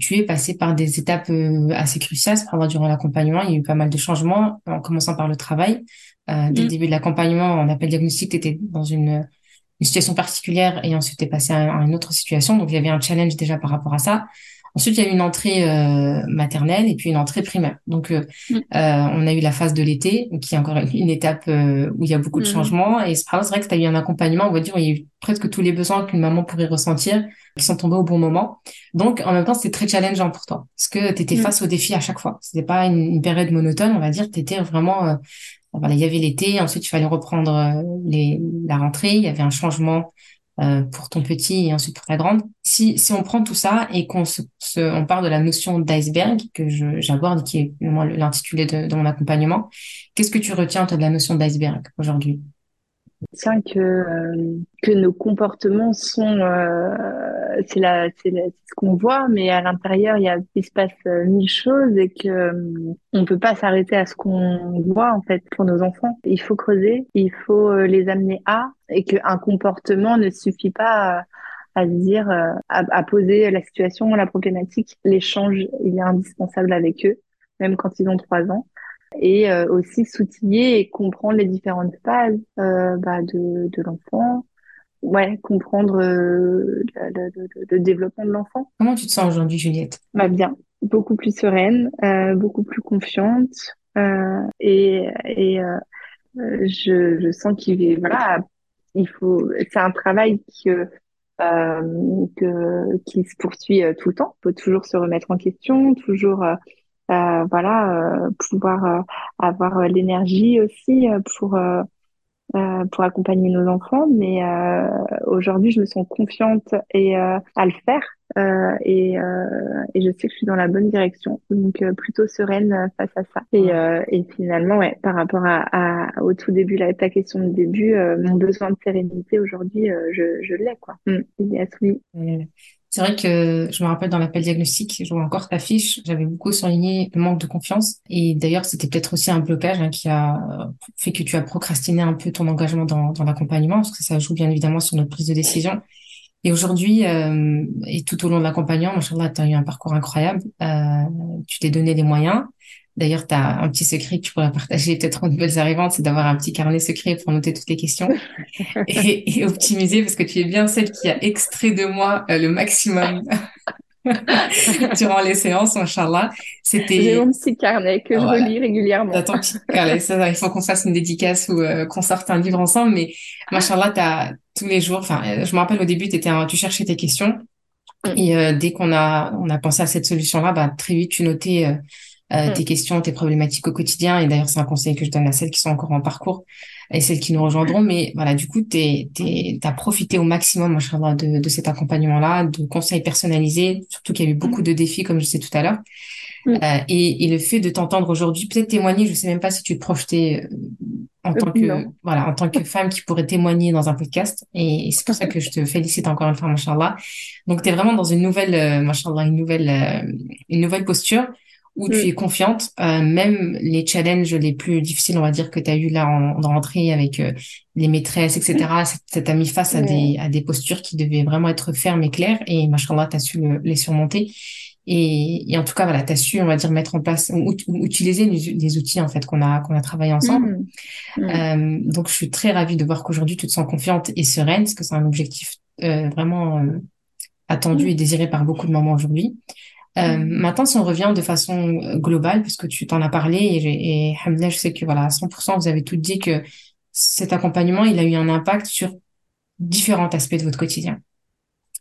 tu 0.00 0.16
es 0.16 0.22
passé 0.22 0.56
par 0.56 0.74
des 0.74 0.98
étapes 0.98 1.28
euh, 1.28 1.68
assez 1.74 1.98
cruciales, 1.98 2.38
durant 2.70 2.88
l'accompagnement. 2.88 3.42
Il 3.42 3.50
y 3.50 3.54
a 3.54 3.58
eu 3.58 3.62
pas 3.62 3.74
mal 3.74 3.90
de 3.90 3.98
changements, 3.98 4.62
en 4.66 4.80
commençant 4.80 5.14
par 5.14 5.28
le 5.28 5.36
travail. 5.36 5.84
Euh, 6.30 6.50
dès 6.50 6.62
le 6.62 6.66
Mm. 6.68 6.70
début 6.70 6.86
de 6.86 6.90
l'accompagnement, 6.90 7.52
en 7.52 7.68
appel 7.68 7.90
diagnostic, 7.90 8.30
tu 8.30 8.36
étais 8.38 8.58
dans 8.62 8.82
une, 8.84 9.28
une 9.80 9.86
situation 9.86 10.14
particulière 10.14 10.80
et 10.84 10.94
ensuite 10.94 11.18
tu 11.18 11.24
es 11.24 11.28
passé 11.28 11.52
à, 11.52 11.76
à 11.78 11.82
une 11.84 11.94
autre 11.94 12.12
situation. 12.14 12.56
Donc, 12.56 12.70
il 12.70 12.74
y 12.74 12.78
avait 12.78 12.88
un 12.88 13.00
challenge 13.00 13.36
déjà 13.36 13.58
par 13.58 13.70
rapport 13.70 13.92
à 13.92 13.98
ça. 13.98 14.24
Ensuite, 14.78 14.96
il 14.96 15.02
y 15.02 15.06
a 15.06 15.10
eu 15.10 15.12
une 15.12 15.20
entrée 15.20 15.68
euh, 15.68 16.22
maternelle 16.28 16.86
et 16.88 16.94
puis 16.94 17.10
une 17.10 17.16
entrée 17.16 17.42
primaire. 17.42 17.78
Donc, 17.88 18.12
euh, 18.12 18.22
Mm. 18.48 18.56
euh, 18.56 18.60
on 19.18 19.26
a 19.26 19.32
eu 19.32 19.40
la 19.40 19.50
phase 19.50 19.74
de 19.74 19.82
l'été, 19.82 20.28
qui 20.40 20.54
est 20.54 20.58
encore 20.58 20.76
une 20.94 21.10
étape 21.10 21.44
où 21.48 22.04
il 22.04 22.10
y 22.10 22.14
a 22.14 22.18
beaucoup 22.18 22.40
de 22.40 22.48
Mm. 22.48 22.52
changements. 22.52 23.00
Et 23.02 23.16
c'est 23.16 23.24
vrai 23.30 23.58
que 23.60 23.66
tu 23.66 23.74
as 23.74 23.78
eu 23.78 23.86
un 23.86 23.96
accompagnement, 23.96 24.44
on 24.48 24.52
va 24.52 24.60
dire, 24.60 24.76
où 24.76 24.78
il 24.78 24.84
y 24.84 24.90
a 24.90 24.94
eu 24.94 25.06
presque 25.20 25.50
tous 25.50 25.62
les 25.62 25.72
besoins 25.72 26.04
qu'une 26.06 26.20
maman 26.20 26.44
pourrait 26.44 26.66
ressentir, 26.66 27.24
qui 27.56 27.64
sont 27.64 27.76
tombés 27.76 27.96
au 27.96 28.04
bon 28.04 28.18
moment. 28.18 28.58
Donc, 28.94 29.20
en 29.26 29.32
même 29.32 29.44
temps, 29.44 29.54
c'était 29.54 29.72
très 29.72 29.88
challengeant 29.88 30.30
pour 30.30 30.46
toi, 30.46 30.66
parce 30.76 30.86
que 30.88 31.12
tu 31.12 31.22
étais 31.22 31.34
Mm. 31.36 31.42
face 31.46 31.60
aux 31.62 31.66
défis 31.66 31.94
à 31.94 32.00
chaque 32.00 32.20
fois. 32.20 32.38
C'était 32.40 32.64
pas 32.64 32.86
une, 32.86 33.00
une 33.16 33.22
période 33.22 33.50
monotone, 33.50 33.92
on 33.96 34.00
va 34.00 34.10
dire. 34.10 34.30
Tu 34.30 34.38
étais 34.40 34.60
vraiment... 34.60 35.16
voilà, 35.72 35.94
il 35.94 36.00
y 36.00 36.04
avait 36.04 36.18
l'été, 36.18 36.60
ensuite 36.60 36.84
il 36.86 36.88
fallait 36.88 37.04
reprendre 37.04 37.52
les, 38.06 38.40
la 38.66 38.78
rentrée, 38.78 39.14
il 39.16 39.22
y 39.22 39.28
avait 39.28 39.42
un 39.42 39.50
changement 39.50 40.12
euh, 40.60 40.82
pour 40.82 41.08
ton 41.08 41.22
petit 41.22 41.66
et 41.66 41.74
ensuite 41.74 41.96
pour 41.96 42.06
ta 42.06 42.16
grande. 42.16 42.42
Si, 42.62 42.98
si 42.98 43.12
on 43.12 43.22
prend 43.22 43.42
tout 43.42 43.54
ça 43.54 43.88
et 43.92 44.06
qu'on 44.06 44.24
se, 44.24 44.42
on 44.76 45.06
parle 45.06 45.24
de 45.24 45.30
la 45.30 45.40
notion 45.40 45.78
d'iceberg 45.78 46.40
que 46.52 46.68
j'aborde, 47.00 47.44
qui 47.44 47.58
est 47.58 47.72
l'intitulé 47.80 48.66
de, 48.66 48.86
de 48.88 48.94
mon 48.94 49.06
accompagnement, 49.06 49.70
qu'est-ce 50.14 50.30
que 50.30 50.38
tu 50.38 50.52
retiens 50.52 50.86
de 50.86 50.96
la 50.96 51.10
notion 51.10 51.34
d'iceberg 51.36 51.86
aujourd'hui? 51.96 52.40
Tiens 53.36 53.60
que 53.60 53.78
euh, 53.78 54.58
que 54.82 54.92
nos 54.92 55.12
comportements 55.12 55.92
sont 55.92 56.38
euh, 56.38 56.94
c'est 57.66 57.80
la 57.80 58.08
c'est 58.22 58.30
ce 58.30 58.74
qu'on 58.76 58.94
voit 58.94 59.28
mais 59.28 59.50
à 59.50 59.60
l'intérieur 59.60 60.16
il 60.16 60.24
y 60.24 60.28
a 60.28 60.38
il 60.54 60.64
se 60.64 60.70
passe 60.70 60.92
euh, 61.06 61.24
mille 61.24 61.48
choses 61.48 61.96
et 61.96 62.08
que 62.08 62.28
euh, 62.28 62.94
on 63.12 63.24
peut 63.24 63.38
pas 63.38 63.54
s'arrêter 63.54 63.96
à 63.96 64.06
ce 64.06 64.14
qu'on 64.14 64.80
voit 64.86 65.12
en 65.12 65.22
fait 65.22 65.42
pour 65.50 65.64
nos 65.64 65.82
enfants. 65.82 66.18
Il 66.24 66.40
faut 66.40 66.56
creuser 66.56 67.06
il 67.14 67.32
faut 67.32 67.70
euh, 67.70 67.86
les 67.86 68.08
amener 68.08 68.40
à 68.46 68.70
et 68.88 69.04
que 69.04 69.16
un 69.24 69.38
comportement 69.38 70.16
ne 70.16 70.30
suffit 70.30 70.70
pas 70.70 71.18
à, 71.18 71.24
à 71.74 71.86
dire 71.86 72.28
à, 72.30 72.60
à 72.68 73.02
poser 73.02 73.50
la 73.50 73.62
situation 73.62 74.14
la 74.14 74.26
problématique. 74.26 74.96
L'échange 75.04 75.66
il 75.84 75.98
est 75.98 76.00
indispensable 76.02 76.72
avec 76.72 77.04
eux 77.06 77.18
même 77.60 77.76
quand 77.76 77.98
ils 77.98 78.08
ont 78.08 78.16
trois 78.16 78.50
ans. 78.50 78.66
Et 79.20 79.50
euh, 79.50 79.66
aussi 79.68 80.04
s'outiller 80.04 80.78
et 80.78 80.90
comprendre 80.90 81.38
les 81.38 81.46
différentes 81.46 81.94
phases 82.04 82.38
euh, 82.58 82.96
bah, 82.98 83.22
de, 83.22 83.68
de 83.68 83.82
l'enfant, 83.82 84.44
ouais, 85.02 85.38
comprendre 85.42 85.98
le, 86.00 86.82
le, 86.94 87.48
le, 87.70 87.80
développement 87.80 88.24
de 88.24 88.30
l'enfant. 88.30 88.70
Comment 88.78 88.94
tu 88.94 89.06
te 89.06 89.12
sens 89.12 89.28
aujourd'hui, 89.28 89.58
Juliette? 89.58 90.00
Bah 90.14 90.28
bien, 90.28 90.56
beaucoup 90.82 91.16
plus 91.16 91.36
sereine, 91.36 91.90
beaucoup 92.36 92.62
plus 92.62 92.82
confiante 92.82 93.54
et, 94.60 95.08
et 95.24 95.60
je, 96.36 97.18
je 97.20 97.32
sens 97.32 97.54
qu'il 97.56 97.98
voilà 97.98 98.38
il 98.94 99.08
faut 99.08 99.50
c'est 99.70 99.78
un 99.78 99.90
travail 99.90 100.40
qui 100.46 100.70
euh, 101.40 102.26
que, 102.36 102.96
qui 103.06 103.22
se 103.22 103.36
poursuit 103.38 103.84
euh, 103.84 103.94
tout 103.96 104.08
le 104.08 104.14
temps. 104.16 104.34
Il 104.40 104.48
faut 104.48 104.52
toujours 104.52 104.84
se 104.86 104.96
remettre 104.96 105.30
en 105.30 105.36
question, 105.36 105.94
toujours 105.94 106.42
euh, 106.42 106.56
euh 107.12 107.44
voilà 107.48 108.28
pouvoir 108.38 109.04
avoir 109.38 109.88
l'énergie 109.88 110.60
aussi 110.60 111.06
pour 111.36 111.56
pour 112.52 113.04
accompagner 113.04 113.50
nos 113.50 113.68
enfants. 113.68 114.06
Mais 114.10 114.40
aujourd'hui, 115.26 115.70
je 115.70 115.80
me 115.80 115.86
sens 115.86 116.06
confiante 116.08 116.74
et 116.92 117.16
à 117.16 117.42
le 117.66 117.72
faire. 117.84 118.02
Euh, 118.36 118.76
et, 118.82 119.18
euh, 119.18 119.82
et 119.94 120.02
je 120.02 120.10
sais 120.10 120.28
que 120.28 120.32
je 120.32 120.36
suis 120.36 120.46
dans 120.46 120.54
la 120.54 120.68
bonne 120.68 120.90
direction, 120.90 121.40
donc 121.50 121.80
euh, 121.80 121.92
plutôt 121.94 122.26
sereine 122.26 122.90
face 122.98 123.10
à 123.16 123.22
ça. 123.24 123.40
Et, 123.52 123.68
et 124.16 124.24
finalement, 124.36 124.78
ouais, 124.78 124.96
par 125.02 125.14
rapport 125.14 125.44
à, 125.44 125.64
à, 125.72 126.22
au 126.22 126.34
tout 126.34 126.52
début, 126.52 126.76
là, 126.76 126.92
ta 126.92 127.08
question 127.10 127.40
de 127.40 127.48
début, 127.52 127.94
mon 127.94 128.36
besoin 128.36 128.70
de 128.70 128.76
sérénité 128.84 129.38
aujourd'hui, 129.38 129.90
je, 130.12 130.42
je 130.42 130.54
l'ai, 130.54 130.76
quoi. 130.80 130.96
Mm. 131.06 131.18
Yes, 131.38 131.70
oui. 131.80 132.00
C'est 132.90 133.02
vrai 133.02 133.16
que 133.16 133.68
je 133.70 133.82
me 133.82 133.88
rappelle 133.88 134.08
dans 134.08 134.18
l'appel 134.18 134.42
diagnostic, 134.42 135.02
je 135.04 135.12
vois 135.12 135.22
encore 135.22 135.48
ta 135.48 135.58
fiche, 135.58 136.00
j'avais 136.06 136.24
beaucoup 136.24 136.52
souligné 136.52 137.10
le 137.14 137.20
manque 137.20 137.40
de 137.40 137.46
confiance. 137.46 137.96
Et 138.08 138.34
d'ailleurs, 138.34 138.64
c'était 138.64 138.88
peut-être 138.88 139.12
aussi 139.12 139.30
un 139.30 139.40
blocage 139.40 139.80
hein, 139.80 139.90
qui 139.90 140.08
a 140.08 140.38
fait 140.96 141.12
que 141.12 141.22
tu 141.22 141.36
as 141.36 141.42
procrastiné 141.42 142.00
un 142.00 142.14
peu 142.14 142.32
ton 142.32 142.48
engagement 142.48 142.86
dans, 142.86 143.12
l'accompagnement, 143.24 143.76
parce 143.76 143.96
que 143.96 144.02
ça 144.02 144.18
joue 144.18 144.32
bien 144.32 144.50
évidemment 144.50 144.80
sur 144.80 144.96
notre 144.96 145.10
prise 145.10 145.26
de 145.26 145.34
décision. 145.34 145.82
Et 146.44 146.52
aujourd'hui, 146.52 147.04
euh, 147.04 147.64
et 147.86 148.04
tout 148.04 148.24
au 148.24 148.30
long 148.30 148.38
de 148.38 148.44
l'accompagnement, 148.44 148.98
tu 149.00 149.40
as 149.40 149.46
eu 149.46 149.52
un 149.52 149.64
parcours 149.64 149.92
incroyable. 149.92 150.40
Euh, 150.62 151.04
tu 151.46 151.58
t'es 151.58 151.70
donné 151.70 151.94
des 151.94 152.04
moyens. 152.04 152.44
D'ailleurs, 152.98 153.28
tu 153.28 153.34
as 153.34 153.60
un 153.60 153.68
petit 153.68 153.84
secret 153.84 154.18
que 154.18 154.24
tu 154.24 154.32
pourrais 154.32 154.50
partager 154.50 154.96
peut-être 154.96 155.22
aux 155.22 155.28
nouvelles 155.28 155.56
arrivantes, 155.60 155.92
c'est 155.92 156.02
d'avoir 156.02 156.26
un 156.26 156.34
petit 156.34 156.52
carnet 156.52 156.80
secret 156.80 157.16
pour 157.16 157.32
noter 157.32 157.52
toutes 157.52 157.68
les 157.68 157.76
questions 157.76 158.08
et, 158.88 159.38
et, 159.38 159.46
optimiser 159.46 160.02
parce 160.02 160.16
que 160.16 160.24
tu 160.24 160.40
es 160.40 160.44
bien 160.44 160.66
celle 160.66 160.90
qui 160.90 161.08
a 161.08 161.22
extrait 161.22 161.70
de 161.70 161.84
moi 161.84 162.24
euh, 162.28 162.38
le 162.38 162.48
maximum 162.48 163.22
durant 164.98 165.20
les 165.20 165.34
séances, 165.34 165.76
Inch'Allah. 165.76 166.30
C'était... 166.64 167.00
J'ai 167.00 167.18
mon 167.20 167.30
petit 167.30 167.56
carnet 167.56 168.02
que 168.02 168.14
je 168.14 168.24
relis 168.24 168.58
régulièrement. 168.58 169.12
T'as 169.12 170.28
il 170.28 170.34
faut 170.34 170.50
qu'on 170.50 170.60
fasse 170.60 170.84
une 170.84 170.92
dédicace 170.92 171.48
ou 171.48 171.60
euh, 171.60 171.86
qu'on 171.86 172.02
sorte 172.02 172.28
un 172.30 172.40
livre 172.40 172.58
ensemble, 172.58 172.94
mais 172.94 173.14
Inch'Allah, 173.52 173.92
t'as 173.94 174.32
tous 174.56 174.66
les 174.66 174.80
jours, 174.80 174.98
enfin, 174.98 175.22
je 175.44 175.54
me 175.54 175.60
rappelle 175.60 175.80
au 175.80 175.84
début, 175.84 176.08
tu 176.08 176.56
cherchais 176.56 176.84
tes 176.84 176.96
questions. 176.96 177.38
Mm. 178.04 178.12
Et 178.16 178.36
euh, 178.36 178.52
dès 178.52 178.72
qu'on 178.72 178.92
a 178.92 179.32
on 179.40 179.48
a 179.50 179.58
pensé 179.58 179.82
à 179.82 179.86
cette 179.86 180.06
solution-là, 180.06 180.52
bah 180.52 180.72
très 180.76 180.94
vite 180.94 181.12
tu 181.12 181.22
notais 181.22 181.78
mm. 182.30 182.52
tes 182.54 182.64
questions, 182.64 183.00
tes 183.00 183.12
problématiques 183.12 183.66
au 183.66 183.72
quotidien. 183.72 184.18
Et 184.18 184.26
d'ailleurs, 184.26 184.48
c'est 184.48 184.60
un 184.60 184.64
conseil 184.64 184.94
que 184.94 185.04
je 185.04 185.10
donne 185.10 185.26
à 185.26 185.32
celles 185.32 185.50
qui 185.50 185.60
sont 185.60 185.70
encore 185.70 185.92
en 185.92 186.00
parcours 186.00 186.44
et 186.90 187.00
celles 187.00 187.20
qui 187.20 187.32
nous 187.32 187.42
rejoindront. 187.42 187.80
Mais 187.80 188.12
voilà, 188.14 188.34
du 188.34 188.48
coup, 188.48 188.62
t'es, 188.62 189.08
t'es, 189.14 189.58
t'as 189.60 189.72
profité 189.72 190.18
au 190.18 190.24
maximum, 190.24 190.76
de, 190.76 191.40
de 191.40 191.48
cet 191.48 191.68
accompagnement-là, 191.68 192.44
de 192.44 192.66
conseils 192.66 193.02
personnalisés, 193.02 193.82
surtout 193.88 194.12
qu'il 194.12 194.26
y 194.26 194.28
a 194.28 194.30
eu 194.32 194.36
beaucoup 194.36 194.62
de 194.62 194.72
défis, 194.72 195.02
comme 195.02 195.20
je 195.20 195.26
sais 195.26 195.38
tout 195.38 195.56
à 195.56 195.62
l'heure. 195.62 195.78
Mm. 196.46 196.54
Euh, 196.62 196.78
et, 196.88 197.24
et, 197.24 197.28
le 197.28 197.38
fait 197.38 197.60
de 197.60 197.70
t'entendre 197.70 198.08
aujourd'hui, 198.10 198.46
peut-être 198.46 198.68
témoigner, 198.68 199.06
je 199.06 199.14
sais 199.14 199.28
même 199.28 199.40
pas 199.40 199.50
si 199.50 199.62
tu 199.62 199.74
te 199.74 199.80
projetais 199.80 200.44
euh, 200.44 200.56
en 201.28 201.34
tant 201.34 201.52
que 201.52 201.86
voilà 202.02 202.28
en 202.28 202.34
tant 202.34 202.48
que 202.48 202.60
femme 202.64 202.88
qui 202.88 203.02
pourrait 203.02 203.26
témoigner 203.26 203.72
dans 203.72 203.88
un 203.88 203.94
podcast 203.94 204.46
et, 204.54 204.90
c'est 204.92 205.04
pour 205.04 205.14
ça 205.14 205.26
que 205.26 205.40
je 205.40 205.50
te 205.50 205.64
félicite 205.64 206.06
encore 206.06 206.28
une 206.28 206.34
fois 206.34 206.48
machallah 206.48 206.96
donc 207.46 207.62
tu 207.62 207.68
es 207.68 207.72
vraiment 207.72 207.94
dans 207.94 208.04
une 208.04 208.22
nouvelle 208.22 208.54
euh, 208.54 208.80
machallah 208.80 209.24
une 209.24 209.36
nouvelle 209.36 209.68
euh, 209.68 210.12
une 210.48 210.60
nouvelle 210.60 210.84
posture 210.84 211.26
où 211.78 211.88
tu 211.88 211.96
mm. 211.96 212.08
es 212.08 212.12
confiante, 212.12 212.70
euh, 212.80 213.00
même 213.02 213.56
les 213.62 213.86
challenges 213.86 214.34
les 214.34 214.52
plus 214.52 214.82
difficiles, 214.82 215.16
on 215.16 215.22
va 215.22 215.30
dire, 215.30 215.50
que 215.50 215.60
tu 215.60 215.70
as 215.70 215.76
eu 215.76 215.88
là 215.88 216.08
en, 216.08 216.44
en 216.44 216.48
rentrée 216.48 216.92
avec 216.92 217.20
euh, 217.20 217.32
les 217.76 217.86
maîtresses, 217.86 218.36
etc. 218.36 218.56
Mm. 218.56 218.84
Ça 219.06 219.22
t'a 219.22 219.34
mis 219.34 219.46
face 219.46 219.76
à, 219.76 219.80
des, 219.80 220.16
à 220.18 220.28
des 220.28 220.42
postures 220.42 220.82
qui 220.82 220.96
devaient 220.96 221.22
vraiment 221.22 221.48
être 221.48 221.72
fermes 221.72 222.02
et 222.02 222.10
claires 222.10 222.40
et 222.48 222.66
machallah, 222.66 223.06
tu 223.06 223.16
as 223.16 223.20
su 223.20 223.40
les 223.62 223.76
surmonter. 223.76 224.32
Et, 224.88 225.52
et, 225.52 225.56
en 225.56 225.62
tout 225.62 225.74
cas, 225.74 225.84
voilà, 225.84 226.02
tu 226.02 226.12
as 226.12 226.16
su, 226.16 226.40
on 226.40 226.46
va 226.46 226.56
dire, 226.56 226.70
mettre 226.72 226.96
en 226.96 227.00
place, 227.00 227.30
ou, 227.32 227.54
utiliser 227.84 228.24
les, 228.24 228.78
outils 228.78 229.00
en 229.00 229.08
fait 229.08 229.24
qu'on 229.24 229.42
a 229.42 229.60
qu'on 229.60 229.74
a 229.74 229.80
travaillé 229.80 230.12
ensemble. 230.12 230.58
Mm. 231.16 231.22
Euh, 231.22 231.78
donc, 231.84 232.08
je 232.08 232.14
suis 232.14 232.30
très 232.30 232.50
ravie 232.50 232.76
de 232.76 232.84
voir 232.84 233.04
qu'aujourd'hui, 233.04 233.36
tu 233.36 233.46
te 233.46 233.52
sens 233.52 233.66
confiante 233.68 234.10
et 234.16 234.24
sereine, 234.24 234.64
parce 234.64 234.74
que 234.74 234.82
c'est 234.82 234.96
un 234.96 235.06
objectif 235.06 235.56
euh, 235.84 236.08
vraiment 236.08 236.60
attendu 237.46 237.88
et 237.88 237.94
désiré 237.94 238.28
par 238.28 238.44
beaucoup 238.44 238.66
de 238.66 238.72
mamans 238.72 238.94
aujourd'hui. 238.94 239.36
Euh, 239.96 240.18
maintenant, 240.18 240.64
si 240.64 240.76
on 240.76 240.84
revient 240.84 241.12
de 241.14 241.22
façon 241.22 241.80
euh, 241.82 241.98
globale, 241.98 242.42
puisque 242.42 242.68
tu 242.68 242.86
t'en 242.86 243.00
as 243.00 243.08
parlé, 243.08 243.38
et, 243.38 244.10
et 244.10 244.16
Hamza, 244.24 244.50
je 244.50 244.56
sais 244.56 244.72
que 244.72 244.84
voilà, 244.84 245.04
à 245.04 245.10
100%, 245.10 245.56
vous 245.58 245.68
avez 245.68 245.82
tout 245.82 245.96
dit 245.96 246.18
que 246.18 246.42
cet 246.92 247.32
accompagnement, 247.32 247.84
il 247.84 247.98
a 247.98 248.02
eu 248.04 248.14
un 248.14 248.28
impact 248.28 248.66
sur 248.66 248.94
différents 249.58 250.08
aspects 250.08 250.36
de 250.36 250.42
votre 250.42 250.58
quotidien. 250.58 251.00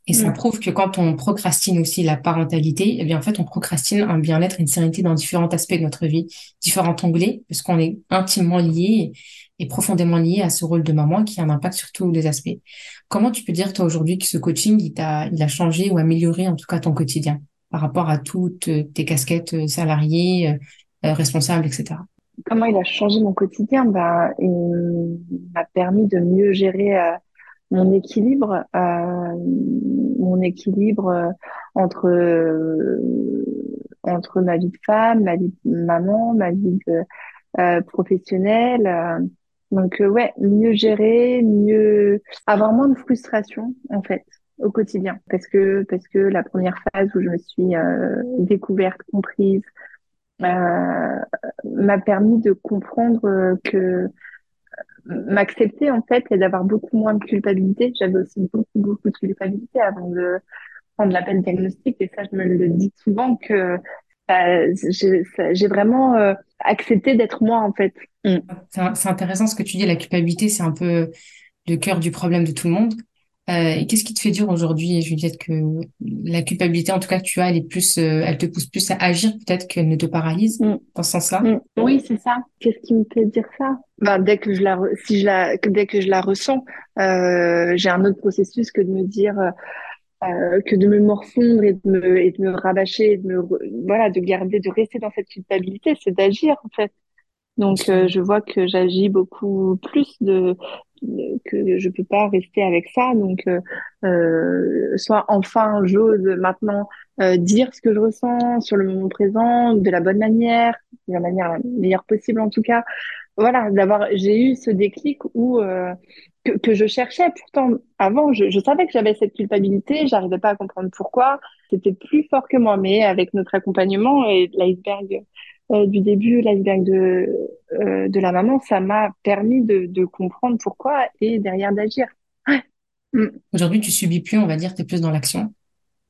Et 0.09 0.13
ça 0.13 0.31
prouve 0.31 0.59
que 0.59 0.69
quand 0.69 0.97
on 0.97 1.17
procrastine 1.17 1.79
aussi 1.79 2.01
la 2.01 2.15
parentalité, 2.15 2.95
eh 2.97 3.03
bien 3.03 3.17
en 3.17 3.21
fait 3.21 3.41
on 3.41 3.43
procrastine 3.43 4.01
un 4.01 4.17
bien-être 4.19 4.61
une 4.61 4.67
sérénité 4.67 5.01
dans 5.01 5.13
différents 5.13 5.49
aspects 5.49 5.73
de 5.73 5.81
notre 5.81 6.07
vie, 6.07 6.27
différents 6.61 6.95
onglets, 7.03 7.41
parce 7.49 7.61
qu'on 7.61 7.77
est 7.77 7.99
intimement 8.09 8.59
lié 8.59 9.11
et 9.59 9.67
profondément 9.67 10.17
lié 10.17 10.41
à 10.41 10.49
ce 10.49 10.63
rôle 10.63 10.83
de 10.83 10.93
maman 10.93 11.25
qui 11.25 11.41
a 11.41 11.43
un 11.43 11.49
impact 11.49 11.75
sur 11.75 11.91
tous 11.91 12.09
les 12.09 12.25
aspects. 12.25 12.57
Comment 13.09 13.31
tu 13.31 13.43
peux 13.43 13.51
dire 13.51 13.73
toi 13.73 13.83
aujourd'hui 13.83 14.17
que 14.17 14.27
ce 14.27 14.37
coaching 14.37 14.79
il 14.81 14.93
t'a 14.93 15.27
il 15.27 15.43
a 15.43 15.49
changé 15.49 15.91
ou 15.91 15.97
amélioré 15.97 16.47
en 16.47 16.55
tout 16.55 16.65
cas 16.67 16.79
ton 16.79 16.93
quotidien? 16.93 17.41
Par 17.69 17.81
rapport 17.81 18.09
à 18.09 18.17
toutes 18.17 18.69
tes 18.93 19.05
casquettes 19.05 19.53
euh, 19.53 19.67
salariées, 19.67 20.49
euh, 20.49 21.07
euh, 21.07 21.13
responsables, 21.13 21.65
etc. 21.65 21.99
Comment 22.45 22.65
il 22.65 22.77
a 22.77 22.83
changé 22.83 23.19
mon 23.19 23.33
quotidien? 23.33 23.85
Bah, 23.85 24.31
Il 24.39 25.19
m'a 25.53 25.65
permis 25.65 26.07
de 26.07 26.19
mieux 26.19 26.53
gérer 26.53 26.95
mon 27.71 27.91
équilibre, 27.93 28.63
mon 28.73 30.39
équilibre 30.41 31.33
entre 31.73 32.09
entre 34.03 34.41
ma 34.41 34.57
vie 34.57 34.69
de 34.69 34.77
femme, 34.85 35.23
ma 35.23 35.35
vie 35.35 35.51
de 35.65 35.85
maman, 35.85 36.35
ma 36.35 36.51
vie 36.51 36.77
de, 36.85 37.81
professionnelle. 37.87 39.27
donc 39.71 39.99
ouais, 39.99 40.31
mieux 40.39 40.73
gérer, 40.73 41.41
mieux 41.41 42.21
avoir 42.45 42.71
moins 42.71 42.89
de 42.89 42.97
frustration 42.99 43.73
en 43.89 44.03
fait 44.03 44.25
au 44.59 44.71
quotidien 44.71 45.19
parce 45.29 45.47
que 45.47 45.83
parce 45.83 46.07
que 46.07 46.19
la 46.19 46.43
première 46.43 46.77
phase 46.91 47.09
où 47.15 47.21
je 47.21 47.29
me 47.29 47.37
suis 47.37 47.75
euh, 47.75 48.21
découverte, 48.39 49.01
comprise, 49.11 49.61
euh, 50.41 51.19
m'a 51.63 51.97
permis 51.99 52.39
de 52.41 52.51
comprendre 52.51 53.57
que 53.63 53.77
euh, 53.77 54.07
m'accepter 55.05 55.89
en 55.89 56.01
fait 56.01 56.25
et 56.31 56.37
d'avoir 56.37 56.63
beaucoup 56.63 56.97
moins 56.97 57.13
de 57.13 57.23
culpabilité. 57.23 57.93
J'avais 57.99 58.19
aussi 58.19 58.41
beaucoup 58.51 58.67
beaucoup 58.75 59.09
de 59.09 59.17
culpabilité 59.17 59.81
avant 59.81 60.09
de 60.09 60.39
prendre 60.95 61.13
l'appel 61.13 61.41
diagnostic 61.41 61.97
et 61.99 62.11
ça 62.15 62.23
je 62.31 62.35
me 62.35 62.43
le 62.43 62.69
dis 62.69 62.91
souvent 62.97 63.35
que 63.35 63.77
j'ai 64.29 65.67
vraiment 65.67 66.15
euh, 66.15 66.33
accepté 66.59 67.15
d'être 67.15 67.43
moi 67.43 67.59
en 67.59 67.73
fait. 67.73 67.93
Mm. 68.25 68.37
C'est 68.69 69.09
intéressant 69.09 69.47
ce 69.47 69.55
que 69.55 69.63
tu 69.63 69.77
dis, 69.77 69.85
la 69.85 69.95
culpabilité 69.95 70.49
c'est 70.49 70.63
un 70.63 70.71
peu 70.71 71.09
le 71.67 71.75
cœur 71.77 71.99
du 71.99 72.11
problème 72.11 72.43
de 72.43 72.51
tout 72.51 72.67
le 72.67 72.73
monde. 72.73 72.93
Euh, 73.49 73.79
et 73.79 73.85
qu'est-ce 73.85 74.03
qui 74.03 74.13
te 74.13 74.19
fait 74.19 74.31
dire 74.31 74.49
aujourd'hui, 74.49 75.01
Juliette, 75.01 75.37
que 75.37 75.53
la 76.01 76.41
culpabilité, 76.41 76.91
en 76.91 76.99
tout 76.99 77.07
cas, 77.07 77.19
que 77.19 77.23
tu 77.23 77.39
as, 77.39 77.49
elle 77.49 77.57
est 77.57 77.67
plus, 77.67 77.97
euh, 77.97 78.23
elle 78.25 78.37
te 78.37 78.45
pousse 78.45 78.65
plus 78.65 78.91
à 78.91 78.95
agir, 78.95 79.31
peut-être 79.45 79.67
qu'elle 79.67 79.87
ne 79.87 79.95
te 79.95 80.05
paralyse 80.05 80.59
mm. 80.59 80.77
dans 80.95 81.03
ce 81.03 81.11
sens-là? 81.11 81.39
Mm. 81.41 81.61
Oui, 81.77 82.03
c'est 82.05 82.19
ça. 82.19 82.37
Qu'est-ce 82.59 82.79
qui 82.85 82.93
me 82.93 83.05
fait 83.13 83.25
dire 83.25 83.47
ça? 83.57 83.77
Ben, 83.99 84.19
dès 84.19 84.37
que 84.37 84.53
je 84.53 84.61
la, 84.61 84.77
si 85.05 85.21
je 85.21 85.25
la, 85.25 85.55
dès 85.57 85.85
que 85.85 86.01
je 86.01 86.09
la 86.09 86.21
ressens, 86.21 86.65
euh, 86.99 87.73
j'ai 87.75 87.89
un 87.89 88.03
autre 88.03 88.17
processus 88.17 88.71
que 88.71 88.81
de 88.81 88.89
me 88.89 89.03
dire. 89.03 89.35
Euh, 90.23 90.61
que 90.65 90.75
de 90.75 90.87
me 90.87 90.99
morfondre 90.99 91.63
et 91.63 91.73
de 91.73 91.79
me, 91.85 92.17
et 92.17 92.31
de 92.31 92.41
me 92.41 92.49
rabâcher, 92.49 93.13
et 93.13 93.17
de 93.17 93.27
me, 93.27 93.47
voilà, 93.85 94.09
de 94.09 94.19
garder, 94.19 94.59
de 94.59 94.69
rester 94.71 94.97
dans 94.97 95.11
cette 95.11 95.27
culpabilité, 95.27 95.93
c'est 96.03 96.09
d'agir 96.09 96.55
en 96.63 96.69
fait. 96.75 96.91
Donc 97.57 97.89
euh, 97.89 98.07
je 98.07 98.19
vois 98.19 98.41
que 98.41 98.67
j'agis 98.67 99.09
beaucoup 99.09 99.77
plus 99.81 100.15
de, 100.21 100.55
que 101.45 101.79
je 101.79 101.89
peux 101.89 102.03
pas 102.03 102.29
rester 102.29 102.61
avec 102.61 102.87
ça. 102.89 103.13
Donc 103.15 103.43
euh, 103.47 103.59
euh 104.03 104.97
soit 104.97 105.25
enfin 105.27 105.81
j'ose 105.85 106.23
maintenant 106.39 106.87
euh, 107.21 107.37
dire 107.37 107.73
ce 107.73 107.81
que 107.81 107.93
je 107.93 107.99
ressens 107.99 108.61
sur 108.61 108.77
le 108.77 108.87
moment 108.87 109.09
présent 109.09 109.73
de 109.73 109.89
la 109.89 110.01
bonne 110.01 110.19
manière, 110.19 110.75
de 111.07 111.13
la 111.13 111.19
manière 111.19 111.53
la 111.53 111.59
meilleure 111.63 112.03
possible 112.05 112.41
en 112.41 112.49
tout 112.49 112.61
cas. 112.61 112.83
Voilà, 113.37 113.69
d'avoir 113.71 114.07
j'ai 114.13 114.41
eu 114.41 114.55
ce 114.55 114.71
déclic 114.71 115.19
où 115.35 115.59
que, 116.43 116.57
que, 116.57 116.73
je 116.73 116.87
cherchais. 116.87 117.29
Pourtant, 117.39 117.77
avant, 117.99 118.33
je, 118.33 118.49
je 118.49 118.59
savais 118.59 118.87
que 118.87 118.91
j'avais 118.91 119.13
cette 119.13 119.33
culpabilité, 119.33 120.07
j'arrivais 120.07 120.39
pas 120.39 120.49
à 120.51 120.55
comprendre 120.55 120.89
pourquoi. 120.95 121.39
C'était 121.69 121.93
plus 121.93 122.23
fort 122.29 122.47
que 122.49 122.57
moi, 122.57 122.77
mais 122.77 123.03
avec 123.03 123.33
notre 123.35 123.53
accompagnement 123.53 124.27
et 124.27 124.49
l'iceberg 124.53 125.23
euh, 125.71 125.85
du 125.87 125.99
début, 126.01 126.41
l'iceberg 126.41 126.83
de, 126.83 127.27
euh, 127.73 128.07
de 128.07 128.19
la 128.19 128.31
maman, 128.31 128.59
ça 128.67 128.79
m'a 128.79 129.11
permis 129.23 129.63
de, 129.63 129.85
de 129.87 130.05
comprendre 130.05 130.57
pourquoi 130.61 131.07
et 131.21 131.39
derrière 131.39 131.73
d'agir. 131.73 132.07
Mm. 133.13 133.25
Aujourd'hui, 133.53 133.79
tu 133.81 133.91
subis 133.91 134.21
plus, 134.21 134.37
on 134.37 134.47
va 134.47 134.55
dire, 134.57 134.73
tu 134.75 134.81
es 134.81 134.85
plus 134.85 135.01
dans 135.01 135.11
l'action, 135.11 135.53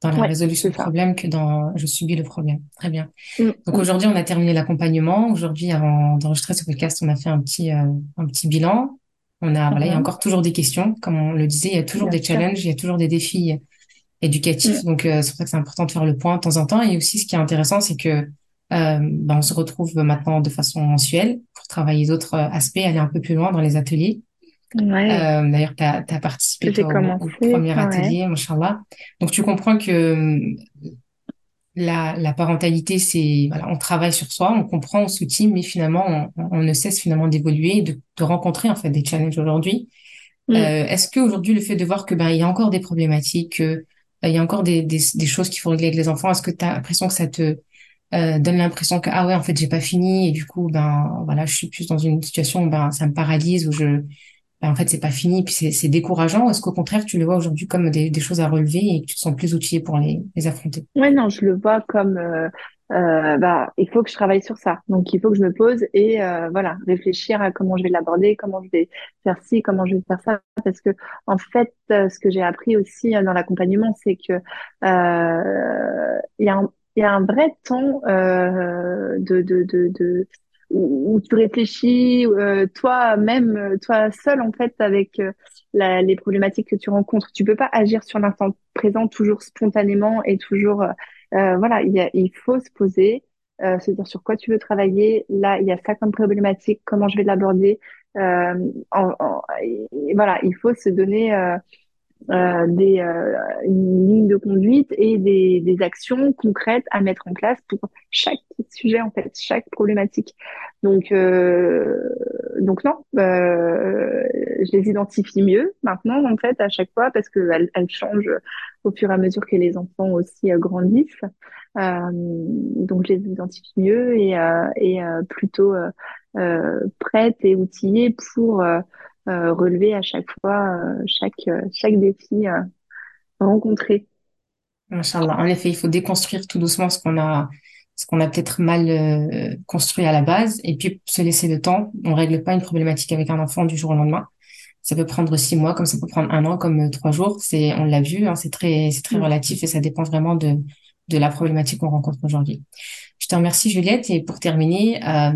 dans 0.01 0.09
la 0.11 0.19
Ouais, 0.19 0.27
résolution 0.27 0.71
ça. 0.71 0.83
problème 0.83 1.15
que 1.15 1.27
dans 1.27 1.75
je 1.75 1.85
subis 1.85 2.15
le 2.15 2.23
problème. 2.23 2.59
Très 2.77 2.89
bien. 2.89 3.09
Mm, 3.39 3.51
Donc 3.65 3.75
mm. 3.77 3.79
aujourd'hui, 3.79 4.07
on 4.07 4.15
a 4.15 4.23
terminé 4.23 4.53
l'accompagnement. 4.53 5.29
Aujourd'hui, 5.31 5.71
avant 5.71 6.17
d'enregistrer 6.17 6.53
ce 6.53 6.65
podcast, 6.65 6.99
on 7.03 7.09
a 7.09 7.15
fait 7.15 7.29
un 7.29 7.39
petit, 7.39 7.71
euh, 7.71 7.83
un 8.17 8.25
petit 8.25 8.47
bilan. 8.47 8.97
On 9.41 9.53
a, 9.55 9.69
voilà, 9.69 9.85
il 9.85 9.89
y 9.89 9.91
a 9.91 9.95
Mhm. 9.95 9.99
encore 10.01 10.17
toujours 10.19 10.41
des 10.41 10.51
questions. 10.51 10.95
Comme 11.01 11.15
on 11.15 11.31
le 11.33 11.45
disait, 11.45 11.69
il 11.69 11.75
y 11.75 11.79
a 11.79 11.83
toujours 11.83 12.09
Bien 12.09 12.17
des 12.19 12.23
sûr. 12.25 12.35
challenges, 12.35 12.63
il 12.65 12.67
y 12.69 12.71
a 12.71 12.75
toujours 12.75 12.97
des 12.97 13.07
défis 13.07 13.59
éducatifs. 14.21 14.83
Mm. 14.83 14.85
Donc, 14.87 15.05
euh, 15.05 15.21
c'est 15.21 15.29
pour 15.31 15.37
ça 15.37 15.43
que 15.43 15.49
c'est 15.51 15.57
important 15.57 15.85
de 15.85 15.91
faire 15.91 16.05
le 16.05 16.17
point 16.17 16.35
de 16.37 16.41
temps 16.41 16.57
en 16.57 16.65
temps. 16.65 16.81
Et 16.81 16.97
aussi, 16.97 17.19
ce 17.19 17.27
qui 17.27 17.35
est 17.35 17.39
intéressant, 17.39 17.79
c'est 17.79 17.95
que, 17.97 18.27
euh, 18.73 18.99
ben, 19.01 19.37
on 19.37 19.41
se 19.41 19.53
retrouve 19.53 19.95
maintenant 19.95 20.41
de 20.41 20.49
façon 20.49 20.81
mensuelle 20.81 21.39
pour 21.53 21.67
travailler 21.67 22.07
d'autres 22.07 22.33
euh, 22.33 22.49
aspects, 22.49 22.77
aller 22.77 22.97
un 22.97 23.07
peu 23.07 23.21
plus 23.21 23.35
loin 23.35 23.51
dans 23.51 23.61
les 23.61 23.75
ateliers. 23.75 24.21
Ouais, 24.75 25.09
Euh, 25.11 25.49
d'ailleurs, 25.49 25.73
tu 25.77 25.83
as, 25.83 26.19
participé, 26.19 26.73
toi, 26.73 26.85
au, 26.85 27.27
premier 27.39 27.73
Ouais. 27.73 27.79
atelier, 27.79 28.27
machallah. 28.27 28.81
Donc, 29.21 29.31
tu 29.31 29.41
comprends 29.41 29.77
que 29.77 30.39
la, 31.75 32.15
la 32.17 32.33
parentalité, 32.33 32.99
c'est, 32.99 33.45
voilà, 33.49 33.69
on 33.69 33.77
travaille 33.77 34.11
sur 34.11 34.31
soi, 34.31 34.53
on 34.53 34.65
comprend, 34.65 35.03
on 35.03 35.07
s'outille, 35.07 35.47
mais 35.47 35.61
finalement, 35.61 36.31
on, 36.35 36.49
on 36.51 36.63
ne 36.63 36.73
cesse 36.73 36.99
finalement 36.99 37.27
d'évoluer, 37.27 37.81
de, 37.81 37.99
de 38.17 38.23
rencontrer 38.23 38.69
en 38.69 38.75
fait 38.75 38.89
des 38.89 39.05
challenges 39.05 39.37
aujourd'hui. 39.37 39.87
Mm. 40.47 40.55
Euh, 40.55 40.85
est-ce 40.87 41.09
qu'aujourd'hui, 41.09 41.53
le 41.53 41.61
fait 41.61 41.75
de 41.75 41.85
voir 41.85 42.05
que 42.05 42.15
ben 42.15 42.29
il 42.29 42.37
y 42.37 42.41
a 42.41 42.47
encore 42.47 42.69
des 42.69 42.79
problématiques, 42.79 43.57
que 43.57 43.63
euh, 43.63 43.85
il 44.23 44.31
y 44.31 44.37
a 44.37 44.43
encore 44.43 44.63
des, 44.63 44.81
des, 44.81 44.99
des 45.13 45.25
choses 45.25 45.49
qu'il 45.49 45.59
faut 45.61 45.69
régler 45.69 45.87
avec 45.87 45.97
les 45.97 46.09
enfants, 46.09 46.31
est-ce 46.31 46.41
que 46.41 46.51
tu 46.51 46.65
as 46.65 46.73
l'impression 46.73 47.07
que 47.07 47.13
ça 47.13 47.27
te 47.27 47.57
euh, 48.13 48.39
donne 48.39 48.57
l'impression 48.57 48.99
que 48.99 49.09
ah 49.11 49.27
ouais 49.27 49.35
en 49.35 49.41
fait 49.43 49.57
j'ai 49.57 49.67
pas 49.67 49.79
fini 49.79 50.29
et 50.29 50.31
du 50.31 50.45
coup 50.45 50.69
ben 50.71 51.23
voilà 51.25 51.45
je 51.45 51.55
suis 51.55 51.69
plus 51.69 51.87
dans 51.87 51.97
une 51.97 52.21
situation 52.21 52.63
où 52.63 52.69
ben 52.69 52.91
ça 52.91 53.07
me 53.07 53.13
paralyse 53.13 53.67
où 53.67 53.71
je 53.71 53.85
ben, 54.61 54.71
en 54.71 54.75
fait 54.75 54.89
c'est 54.89 54.99
pas 54.99 55.11
fini 55.11 55.43
puis 55.43 55.53
c'est 55.53 55.71
c'est 55.71 55.89
décourageant 55.89 56.47
ou 56.47 56.49
est-ce 56.49 56.61
qu'au 56.61 56.73
contraire 56.73 57.05
tu 57.05 57.19
le 57.19 57.25
vois 57.25 57.35
aujourd'hui 57.37 57.67
comme 57.67 57.91
des, 57.91 58.09
des 58.09 58.19
choses 58.21 58.39
à 58.39 58.47
relever 58.47 58.79
et 58.79 59.01
que 59.01 59.07
tu 59.07 59.15
te 59.15 59.19
sens 59.19 59.35
plus 59.35 59.53
outillé 59.53 59.81
pour 59.81 59.97
les, 59.97 60.21
les 60.35 60.47
affronter? 60.47 60.85
Ouais, 60.95 61.11
non, 61.11 61.29
je 61.29 61.45
le 61.45 61.55
vois 61.55 61.81
comme 61.81 62.17
euh, 62.17 62.49
euh, 62.91 63.37
bah, 63.37 63.73
il 63.77 63.89
faut 63.89 64.01
que 64.01 64.09
je 64.09 64.15
travaille 64.15 64.41
sur 64.41 64.57
ça. 64.57 64.79
Donc, 64.87 65.13
il 65.13 65.19
faut 65.19 65.29
que 65.29 65.35
je 65.35 65.43
me 65.43 65.53
pose 65.53 65.85
et 65.93 66.21
euh, 66.21 66.49
voilà, 66.49 66.77
réfléchir 66.87 67.41
à 67.41 67.51
comment 67.51 67.75
je 67.77 67.83
vais 67.83 67.89
l'aborder, 67.89 68.35
comment 68.35 68.63
je 68.63 68.69
vais 68.71 68.89
faire 69.23 69.37
ci, 69.43 69.61
comment 69.61 69.85
je 69.85 69.95
vais 69.95 70.03
faire 70.07 70.21
ça. 70.21 70.39
Parce 70.63 70.79
que 70.81 70.91
en 71.25 71.37
fait, 71.37 71.73
euh, 71.91 72.07
ce 72.09 72.17
que 72.19 72.29
j'ai 72.29 72.41
appris 72.41 72.77
aussi 72.77 73.11
dans 73.11 73.33
l'accompagnement, 73.33 73.93
c'est 74.01 74.15
que 74.15 74.39
il 76.39 76.45
y 76.45 76.49
a 76.49 76.55
un, 76.55 76.71
il 76.97 77.01
y 77.01 77.03
a 77.05 77.13
un 77.13 77.25
vrai 77.25 77.55
temps 77.65 78.01
euh, 78.07 79.17
de, 79.19 79.41
de, 79.43 79.63
de, 79.63 79.89
de 79.99 80.27
où, 80.71 81.15
où 81.15 81.21
tu 81.21 81.35
réfléchis 81.35 82.27
euh, 82.27 82.67
toi-même, 82.75 83.57
euh, 83.57 83.77
toi 83.79 84.11
seul 84.11 84.41
en 84.41 84.51
fait 84.53 84.75
avec 84.79 85.19
euh, 85.19 85.31
la- 85.73 86.01
les 86.03 86.17
problématiques 86.17 86.69
que 86.69 86.75
tu 86.77 86.89
rencontres. 86.91 87.31
Tu 87.33 87.45
peux 87.45 87.55
pas 87.57 87.69
agir 87.73 88.03
sur 88.03 88.19
l'instant 88.19 88.57
présent 88.75 89.07
toujours 89.09 89.43
spontanément 89.43 90.23
et 90.25 90.37
toujours 90.39 90.83
euh, 90.83 91.57
voilà, 91.57 91.81
il 91.83 91.93
y 91.93 91.99
a, 92.01 92.09
il 92.13 92.31
faut 92.35 92.59
se 92.59 92.71
poser, 92.71 93.23
euh, 93.61 93.79
se 93.79 93.91
dire 93.91 94.07
sur 94.07 94.23
quoi 94.23 94.37
tu 94.37 94.51
veux 94.51 94.59
travailler. 94.59 95.25
Là, 95.29 95.59
il 95.59 95.67
y 95.67 95.71
a 95.71 95.77
ça 95.85 95.95
comme 95.95 96.11
problématique, 96.11 96.81
comment 96.85 97.09
je 97.09 97.17
vais 97.17 97.23
l'aborder. 97.23 97.79
Euh, 98.17 98.55
en, 98.91 99.13
en- 99.19 99.41
voilà, 100.15 100.39
il 100.43 100.55
faut 100.55 100.73
se 100.73 100.89
donner 100.89 101.33
euh, 101.33 101.57
euh, 102.29 102.67
des, 102.67 102.99
euh, 102.99 103.37
une 103.63 104.07
ligne 104.07 104.27
de 104.27 104.37
conduite 104.37 104.93
et 104.97 105.17
des, 105.17 105.61
des 105.61 105.81
actions 105.81 106.33
concrètes 106.33 106.85
à 106.91 107.01
mettre 107.01 107.23
en 107.27 107.33
place 107.33 107.57
pour 107.67 107.79
chaque 108.11 108.39
sujet, 108.69 109.01
en 109.01 109.11
fait, 109.11 109.31
chaque 109.39 109.69
problématique. 109.71 110.35
Donc, 110.83 111.11
euh, 111.11 111.97
donc 112.59 112.83
non, 112.83 113.05
euh, 113.17 114.23
je 114.59 114.77
les 114.77 114.89
identifie 114.89 115.41
mieux 115.41 115.73
maintenant, 115.83 116.23
en 116.29 116.37
fait, 116.37 116.59
à 116.59 116.69
chaque 116.69 116.89
fois, 116.93 117.11
parce 117.11 117.29
qu'elles 117.29 117.69
elles 117.73 117.89
changent 117.89 118.37
au 118.83 118.91
fur 118.91 119.09
et 119.09 119.13
à 119.13 119.17
mesure 119.17 119.45
que 119.45 119.55
les 119.55 119.77
enfants 119.77 120.11
aussi 120.11 120.51
euh, 120.51 120.57
grandissent. 120.57 121.21
Euh, 121.77 122.11
donc, 122.11 123.07
je 123.07 123.13
les 123.13 123.21
identifie 123.21 123.73
mieux 123.77 124.17
et, 124.17 124.35
et 124.75 124.99
plutôt 125.29 125.73
prêtes 126.99 127.37
et 127.41 127.55
outillées 127.55 128.15
pour... 128.33 128.63
euh, 129.27 129.53
relever 129.53 129.93
à 129.93 130.01
chaque 130.01 130.27
fois 130.41 130.69
euh, 130.75 131.03
chaque 131.07 131.33
euh, 131.47 131.61
chaque 131.73 131.99
défi 131.99 132.45
rencontré. 133.39 134.07
Inch'Allah. 134.91 135.37
En 135.37 135.45
effet, 135.45 135.69
il 135.69 135.75
faut 135.75 135.87
déconstruire 135.89 136.47
tout 136.47 136.59
doucement 136.59 136.89
ce 136.89 136.99
qu'on 136.99 137.19
a, 137.19 137.49
ce 137.95 138.05
qu'on 138.05 138.19
a 138.21 138.27
peut-être 138.27 138.61
mal 138.61 138.89
euh, 138.89 139.55
construit 139.65 140.05
à 140.05 140.11
la 140.11 140.21
base, 140.21 140.59
et 140.63 140.77
puis 140.77 141.01
se 141.05 141.21
laisser 141.21 141.47
le 141.47 141.59
temps. 141.61 141.91
On 142.05 142.13
règle 142.13 142.41
pas 142.43 142.53
une 142.53 142.61
problématique 142.61 143.11
avec 143.11 143.29
un 143.29 143.39
enfant 143.39 143.65
du 143.65 143.75
jour 143.77 143.91
au 143.91 143.95
lendemain. 143.95 144.27
Ça 144.81 144.95
peut 144.95 145.05
prendre 145.05 145.35
six 145.35 145.57
mois, 145.57 145.73
comme 145.75 145.85
ça 145.85 145.97
peut 145.99 146.07
prendre 146.07 146.31
un 146.33 146.45
an, 146.45 146.57
comme 146.57 146.79
euh, 146.79 146.89
trois 146.89 147.11
jours. 147.11 147.37
C'est, 147.41 147.73
on 147.73 147.83
l'a 147.83 148.01
vu, 148.01 148.25
hein, 148.27 148.35
c'est 148.35 148.49
très, 148.51 148.89
c'est 148.91 149.01
très 149.01 149.17
Mm. 149.17 149.23
relatif 149.23 149.63
et 149.63 149.67
ça 149.67 149.79
dépend 149.79 150.03
vraiment 150.03 150.35
de 150.35 150.57
de 151.09 151.17
la 151.17 151.29
problématique 151.29 151.79
qu'on 151.79 151.89
rencontre 151.89 152.19
aujourd'hui. 152.23 152.63
Je 153.17 153.27
te 153.27 153.35
remercie, 153.35 153.69
Juliette. 153.71 154.09
Et 154.09 154.21
pour 154.23 154.41
terminer, 154.41 155.01
euh, 155.07 155.31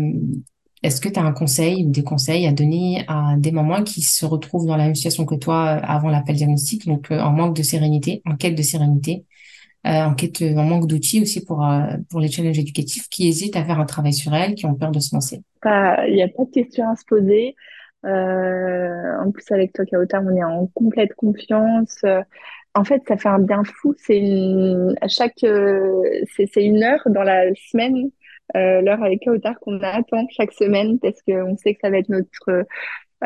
est-ce 0.82 1.00
que 1.00 1.08
tu 1.08 1.18
as 1.18 1.22
un 1.22 1.32
conseil 1.32 1.84
ou 1.86 1.90
des 1.90 2.02
conseils 2.02 2.46
à 2.46 2.52
donner 2.52 3.04
à 3.06 3.34
des 3.38 3.52
mamans 3.52 3.84
qui 3.84 4.02
se 4.02 4.26
retrouvent 4.26 4.66
dans 4.66 4.76
la 4.76 4.84
même 4.84 4.94
situation 4.96 5.24
que 5.24 5.36
toi 5.36 5.76
euh, 5.76 5.80
avant 5.84 6.08
l'appel 6.08 6.36
diagnostic, 6.36 6.86
donc 6.86 7.10
euh, 7.10 7.20
en 7.20 7.30
manque 7.30 7.56
de 7.56 7.62
sérénité, 7.62 8.22
en 8.26 8.36
quête 8.36 8.56
de 8.56 8.62
sérénité? 8.62 9.24
euh, 9.84 10.04
en 10.04 10.14
quête, 10.14 10.40
en 10.42 10.62
manque 10.62 10.86
d'outils 10.86 11.22
aussi 11.22 11.44
pour, 11.44 11.66
pour 12.08 12.20
les 12.20 12.28
challenges 12.28 12.58
éducatifs, 12.58 13.08
qui 13.08 13.26
hésitent 13.26 13.56
à 13.56 13.64
faire 13.64 13.80
un 13.80 13.84
travail 13.84 14.12
sur 14.12 14.32
elles, 14.32 14.54
qui 14.54 14.64
ont 14.64 14.74
peur 14.74 14.92
de 14.92 15.00
se 15.00 15.12
lancer? 15.12 15.42
Il 15.64 16.14
n'y 16.14 16.22
a 16.22 16.28
pas 16.28 16.44
de 16.44 16.50
questions 16.50 16.88
à 16.88 16.94
se 16.94 17.04
poser. 17.04 17.56
En 18.04 19.30
plus, 19.32 19.44
avec 19.50 19.72
toi, 19.72 19.84
Kautar, 19.84 20.22
on 20.24 20.36
est 20.36 20.44
en 20.44 20.68
complète 20.68 21.14
confiance. 21.14 22.04
En 22.74 22.84
fait, 22.84 23.02
ça 23.08 23.16
fait 23.16 23.28
un 23.28 23.40
bien 23.40 23.64
fou. 23.64 23.92
C'est 23.98 24.22
chaque, 25.08 25.40
c'est, 25.40 26.64
une 26.64 26.84
heure 26.84 27.02
dans 27.06 27.24
la 27.24 27.52
semaine, 27.54 28.12
l'heure 28.54 29.02
avec 29.02 29.22
Kautar 29.24 29.58
qu'on 29.60 29.80
attend 29.80 30.26
chaque 30.30 30.52
semaine 30.52 30.98
parce 30.98 31.20
qu'on 31.22 31.56
sait 31.56 31.74
que 31.74 31.80
ça 31.82 31.90
va 31.90 31.98
être 31.98 32.08
notre 32.08 32.66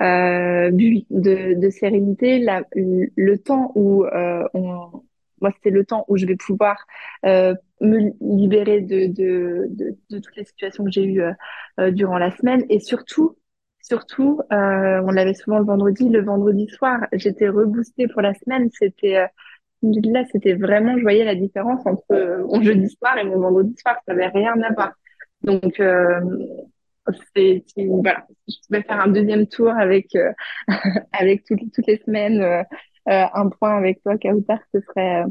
euh, 0.00 0.70
but 0.70 1.06
de, 1.10 1.54
de 1.54 1.70
sérénité, 1.70 2.38
la, 2.38 2.62
le 2.74 3.36
temps 3.36 3.72
où 3.74 4.04
euh, 4.04 4.46
on, 4.54 5.02
moi 5.40 5.50
c'est 5.62 5.70
le 5.70 5.84
temps 5.84 6.04
où 6.08 6.16
je 6.16 6.26
vais 6.26 6.36
pouvoir 6.36 6.76
euh, 7.24 7.54
me 7.80 8.12
libérer 8.20 8.80
de, 8.80 9.06
de, 9.06 9.68
de, 9.70 10.18
toutes 10.18 10.36
les 10.36 10.44
situations 10.44 10.84
que 10.84 10.90
j'ai 10.90 11.04
eues 11.04 11.22
euh, 11.22 11.32
euh, 11.80 11.90
durant 11.90 12.18
la 12.18 12.30
semaine. 12.36 12.64
Et 12.68 12.80
surtout 12.80 13.36
surtout 13.82 14.40
euh, 14.52 15.00
on 15.06 15.10
l'avait 15.12 15.34
souvent 15.34 15.58
le 15.60 15.64
vendredi 15.64 16.08
le 16.08 16.20
vendredi 16.22 16.68
soir 16.68 16.98
j'étais 17.12 17.48
reboostée 17.48 18.08
pour 18.08 18.20
la 18.22 18.34
semaine. 18.34 18.68
C'était 18.72 19.16
euh, 19.16 19.26
là 19.82 20.24
c'était 20.32 20.54
vraiment 20.54 20.96
je 20.98 21.02
voyais 21.02 21.24
la 21.24 21.34
différence 21.34 21.86
entre 21.86 22.04
euh, 22.12 22.44
mon 22.46 22.62
jeudi 22.62 22.88
soir 22.90 23.16
et 23.18 23.24
mon 23.24 23.38
vendredi 23.40 23.74
soir. 23.80 23.96
Ça 24.06 24.12
avait 24.12 24.28
rien 24.28 24.60
à 24.62 24.72
voir 24.74 24.92
donc 25.46 25.80
euh, 25.80 26.20
c'est, 27.34 27.64
voilà, 27.76 28.26
je 28.48 28.54
pouvais 28.66 28.82
faire 28.82 29.00
un 29.00 29.08
deuxième 29.08 29.46
tour 29.46 29.70
avec 29.70 30.14
euh, 30.16 30.32
avec 31.12 31.44
toutes, 31.44 31.60
toutes 31.72 31.86
les 31.86 32.02
semaines 32.04 32.42
euh, 32.42 32.62
un 33.06 33.48
point 33.48 33.76
avec 33.76 34.02
toi, 34.02 34.18
Kautar, 34.18 34.58
ce 34.74 34.80
serait 34.80 35.24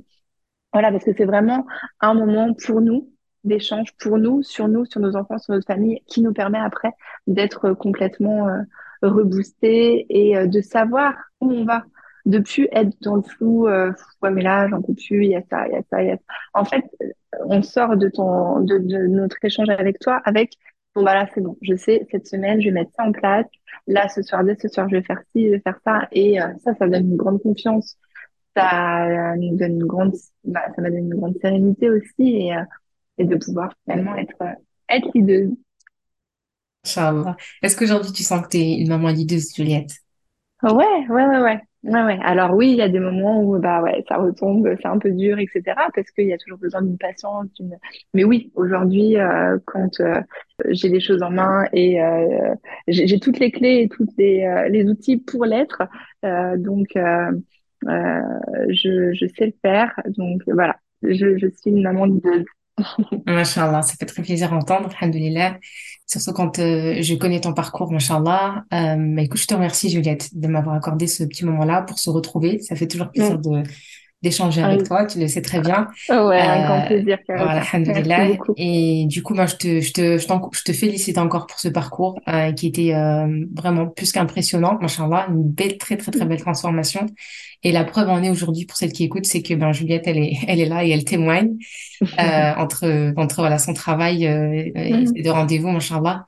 voilà 0.74 0.92
parce 0.92 1.04
que 1.04 1.12
c'est 1.16 1.26
vraiment 1.26 1.66
un 2.00 2.14
moment 2.14 2.54
pour 2.66 2.82
nous 2.82 3.12
d'échange 3.44 3.90
pour 4.00 4.18
nous, 4.18 4.42
sur 4.42 4.68
nous, 4.68 4.86
sur 4.86 5.00
nos 5.00 5.16
enfants, 5.16 5.38
sur 5.38 5.54
notre 5.54 5.68
famille, 5.68 6.02
qui 6.08 6.22
nous 6.24 6.34
permet 6.34 6.58
après 6.58 6.90
d'être 7.28 7.74
complètement 7.74 8.48
euh, 8.48 8.62
reboosté 9.04 10.08
et 10.10 10.48
de 10.48 10.62
savoir 10.62 11.14
où 11.42 11.52
on 11.52 11.64
va, 11.64 11.84
de 12.26 12.40
plus 12.40 12.68
être 12.72 12.92
dans 13.02 13.16
le 13.18 13.22
flou. 13.24 13.68
Euh, 13.68 13.92
ouais, 14.22 14.32
mais 14.32 14.42
là, 14.44 14.68
j'en 14.70 14.82
peux 14.82 14.94
plus. 14.94 15.26
Il 15.26 15.32
y 15.32 15.36
a 15.36 15.44
ça, 15.50 15.68
il 15.68 15.74
y 15.74 15.76
a 15.78 15.84
ça, 15.90 16.04
il 16.04 16.08
y 16.10 16.12
a 16.12 16.18
ça. 16.18 16.24
En 16.54 16.66
fait, 16.66 16.84
euh, 17.04 17.08
on 17.46 17.62
sort 17.62 17.98
de 17.98 18.10
ton 18.10 18.62
de, 18.62 18.78
de 18.78 19.08
notre 19.08 19.38
échange 19.44 19.70
avec 19.70 20.00
toi 20.00 20.22
avec 20.26 20.54
bon 20.96 21.04
bah 21.04 21.14
là 21.14 21.28
c'est 21.34 21.42
bon. 21.42 21.58
Je 21.62 21.76
sais 21.76 22.08
cette 22.12 22.28
semaine 22.28 22.62
je 22.62 22.68
vais 22.68 22.72
mettre 22.74 22.92
ça 22.98 23.04
en 23.04 23.12
place. 23.12 23.46
Là 23.88 24.08
ce 24.10 24.22
soir, 24.22 24.44
dès 24.44 24.56
ce 24.56 24.68
soir, 24.70 24.88
je 24.90 24.96
vais 24.96 25.04
faire 25.04 25.22
ci, 25.36 25.46
je 25.48 25.52
vais 25.52 25.60
faire 25.60 25.80
ça 25.86 26.08
et 26.12 26.42
euh, 26.42 26.48
ça, 26.64 26.74
ça 26.76 26.88
donne 26.88 27.12
une 27.12 27.18
grande 27.18 27.42
confiance 27.42 27.98
ça 28.56 29.06
euh, 29.34 29.36
nous 29.38 29.58
donne 29.58 29.74
une 29.74 29.86
grande, 29.86 30.14
bah, 30.44 30.62
ça 30.76 30.82
m'a 30.82 30.90
donné 30.90 31.02
une 31.02 31.16
grande 31.16 31.36
sérénité 31.42 31.90
aussi 31.90 32.14
et, 32.20 32.56
euh, 32.56 32.62
et 33.18 33.26
de 33.26 33.36
pouvoir 33.36 33.74
finalement 33.86 34.16
être, 34.16 34.38
être 34.90 35.10
leader. 35.14 35.50
Est-ce 37.62 37.76
qu'aujourd'hui, 37.76 38.12
tu 38.12 38.24
sens 38.24 38.44
que 38.44 38.50
tu 38.50 38.58
es 38.58 38.78
une 38.78 38.90
maman 38.90 39.10
leaduse, 39.10 39.54
Juliette? 39.56 39.92
Ouais, 40.64 41.08
ouais, 41.10 41.26
ouais, 41.28 41.40
ouais. 41.42 41.62
Ouais, 41.86 42.02
ouais. 42.04 42.18
Alors 42.24 42.56
oui, 42.56 42.72
il 42.72 42.78
y 42.78 42.82
a 42.82 42.90
des 42.90 43.00
moments 43.00 43.44
où 43.44 43.60
bah 43.60 43.82
ouais, 43.84 44.04
ça 44.10 44.18
retombe, 44.18 44.68
c'est 44.82 44.88
un 44.88 44.98
peu 44.98 45.12
dur, 45.12 45.38
etc. 45.38 45.88
Parce 45.94 46.10
qu'il 46.12 46.26
y 46.28 46.34
a 46.34 46.38
toujours 46.40 46.58
besoin 46.58 46.82
d'une 46.82 46.98
patience, 46.98 47.46
d'une. 47.60 47.78
Mais 48.16 48.24
oui, 48.24 48.52
aujourd'hui, 48.56 49.18
euh, 49.18 49.60
quand 49.66 50.00
euh, 50.00 50.20
j'ai 50.70 50.90
les 50.90 51.00
choses 51.00 51.22
en 51.22 51.30
main 51.30 51.66
et 51.74 52.02
euh, 52.02 52.56
j'ai 52.88 53.06
j'ai 53.06 53.20
toutes 53.20 53.38
les 53.38 53.52
clés 53.52 53.84
et 53.84 53.90
toutes 53.90 54.10
les, 54.18 54.46
euh, 54.46 54.68
les 54.70 54.86
outils 54.90 55.18
pour 55.18 55.46
l'être, 55.46 55.84
euh, 56.26 56.58
donc 56.58 56.88
euh, 56.96 57.32
je, 58.70 59.14
je 59.14 59.26
sais 59.38 59.48
le 59.48 59.54
faire. 59.62 59.92
Donc 60.18 60.42
voilà, 60.48 60.78
je, 61.04 61.38
je 61.38 61.48
suis 61.48 61.70
une 61.72 61.84
maman. 61.84 62.08
Masha'Allah, 63.26 63.82
ça 63.82 63.96
fait 64.00 64.06
très 64.06 64.24
plaisir 64.24 64.54
à 64.54 64.58
entendre. 64.58 64.90
Surtout 66.06 66.34
quand 66.34 66.60
euh, 66.60 67.02
je 67.02 67.16
connais 67.16 67.42
ton 67.42 67.54
parcours, 67.54 67.92
machallah. 67.92 68.64
Euh, 68.74 68.96
mais 68.98 69.26
écoute, 69.26 69.40
je 69.40 69.48
te 69.48 69.54
remercie, 69.54 69.90
Juliette, 69.90 70.30
de 70.38 70.48
m'avoir 70.48 70.76
accordé 70.76 71.08
ce 71.08 71.24
petit 71.24 71.46
moment-là 71.46 71.82
pour 71.84 72.00
se 72.00 72.10
retrouver. 72.10 72.60
Ça 72.62 72.76
fait 72.76 72.88
toujours 72.88 73.10
plaisir 73.12 73.38
Mm. 73.38 73.42
de 73.42 73.64
d'échanger 74.22 74.64
avec 74.64 74.84
toi, 74.84 75.06
tu 75.06 75.20
le 75.20 75.28
sais 75.28 75.42
très 75.44 75.60
bien. 75.62 75.88
Ouais, 76.10 76.42
un 76.42 76.66
grand 76.66 76.82
Euh, 76.84 76.88
plaisir, 76.88 77.20
voilà, 77.28 77.62
alhamdoulilah. 77.62 78.30
Et 78.58 79.06
du 79.08 79.22
coup, 79.22 79.36
moi, 79.36 79.46
je 79.46 79.56
te, 79.56 79.82
je 79.82 79.94
te, 79.94 80.18
je 80.18 80.26
t'en- 80.26 80.50
je 80.52 80.64
te 80.64 80.74
félicite 80.74 81.20
encore 81.20 81.46
pour 81.46 81.60
ce 81.60 81.68
parcours 81.68 82.20
euh, 82.28 82.52
qui 82.54 82.66
était 82.68 82.96
euh, 82.96 83.46
vraiment 83.56 83.86
plus 83.88 84.12
qu'impressionnant, 84.12 84.80
machallah, 84.82 85.28
une 85.30 85.44
belle, 85.44 85.78
très, 85.78 85.98
très, 85.98 86.12
très 86.12 86.26
belle 86.26 86.42
transformation. 86.42 87.06
Et 87.66 87.72
la 87.72 87.84
preuve 87.84 88.10
en 88.10 88.24
est 88.24 88.30
aujourd'hui 88.30 88.66
pour 88.66 88.78
celles 88.78 88.94
qui 88.94 89.04
écoutent, 89.04 89.26
c'est 89.26 89.42
que 89.42 89.56
ben 89.56 89.74
Juliette, 89.74 90.04
elle 90.08 90.20
est, 90.20 90.38
elle 90.48 90.60
est 90.62 90.66
là 90.68 90.86
et 90.86 90.92
elle 90.92 91.04
témoigne 91.04 91.58
euh, 92.20 92.54
entre, 92.58 93.14
entre 93.18 93.36
voilà 93.38 93.58
son 93.58 93.74
travail 93.74 94.28
euh, 94.28 94.72
et 94.76 95.08
ses 95.08 95.24
deux 95.24 95.32
rendez-vous, 95.32 95.70
machallah. 95.72 96.28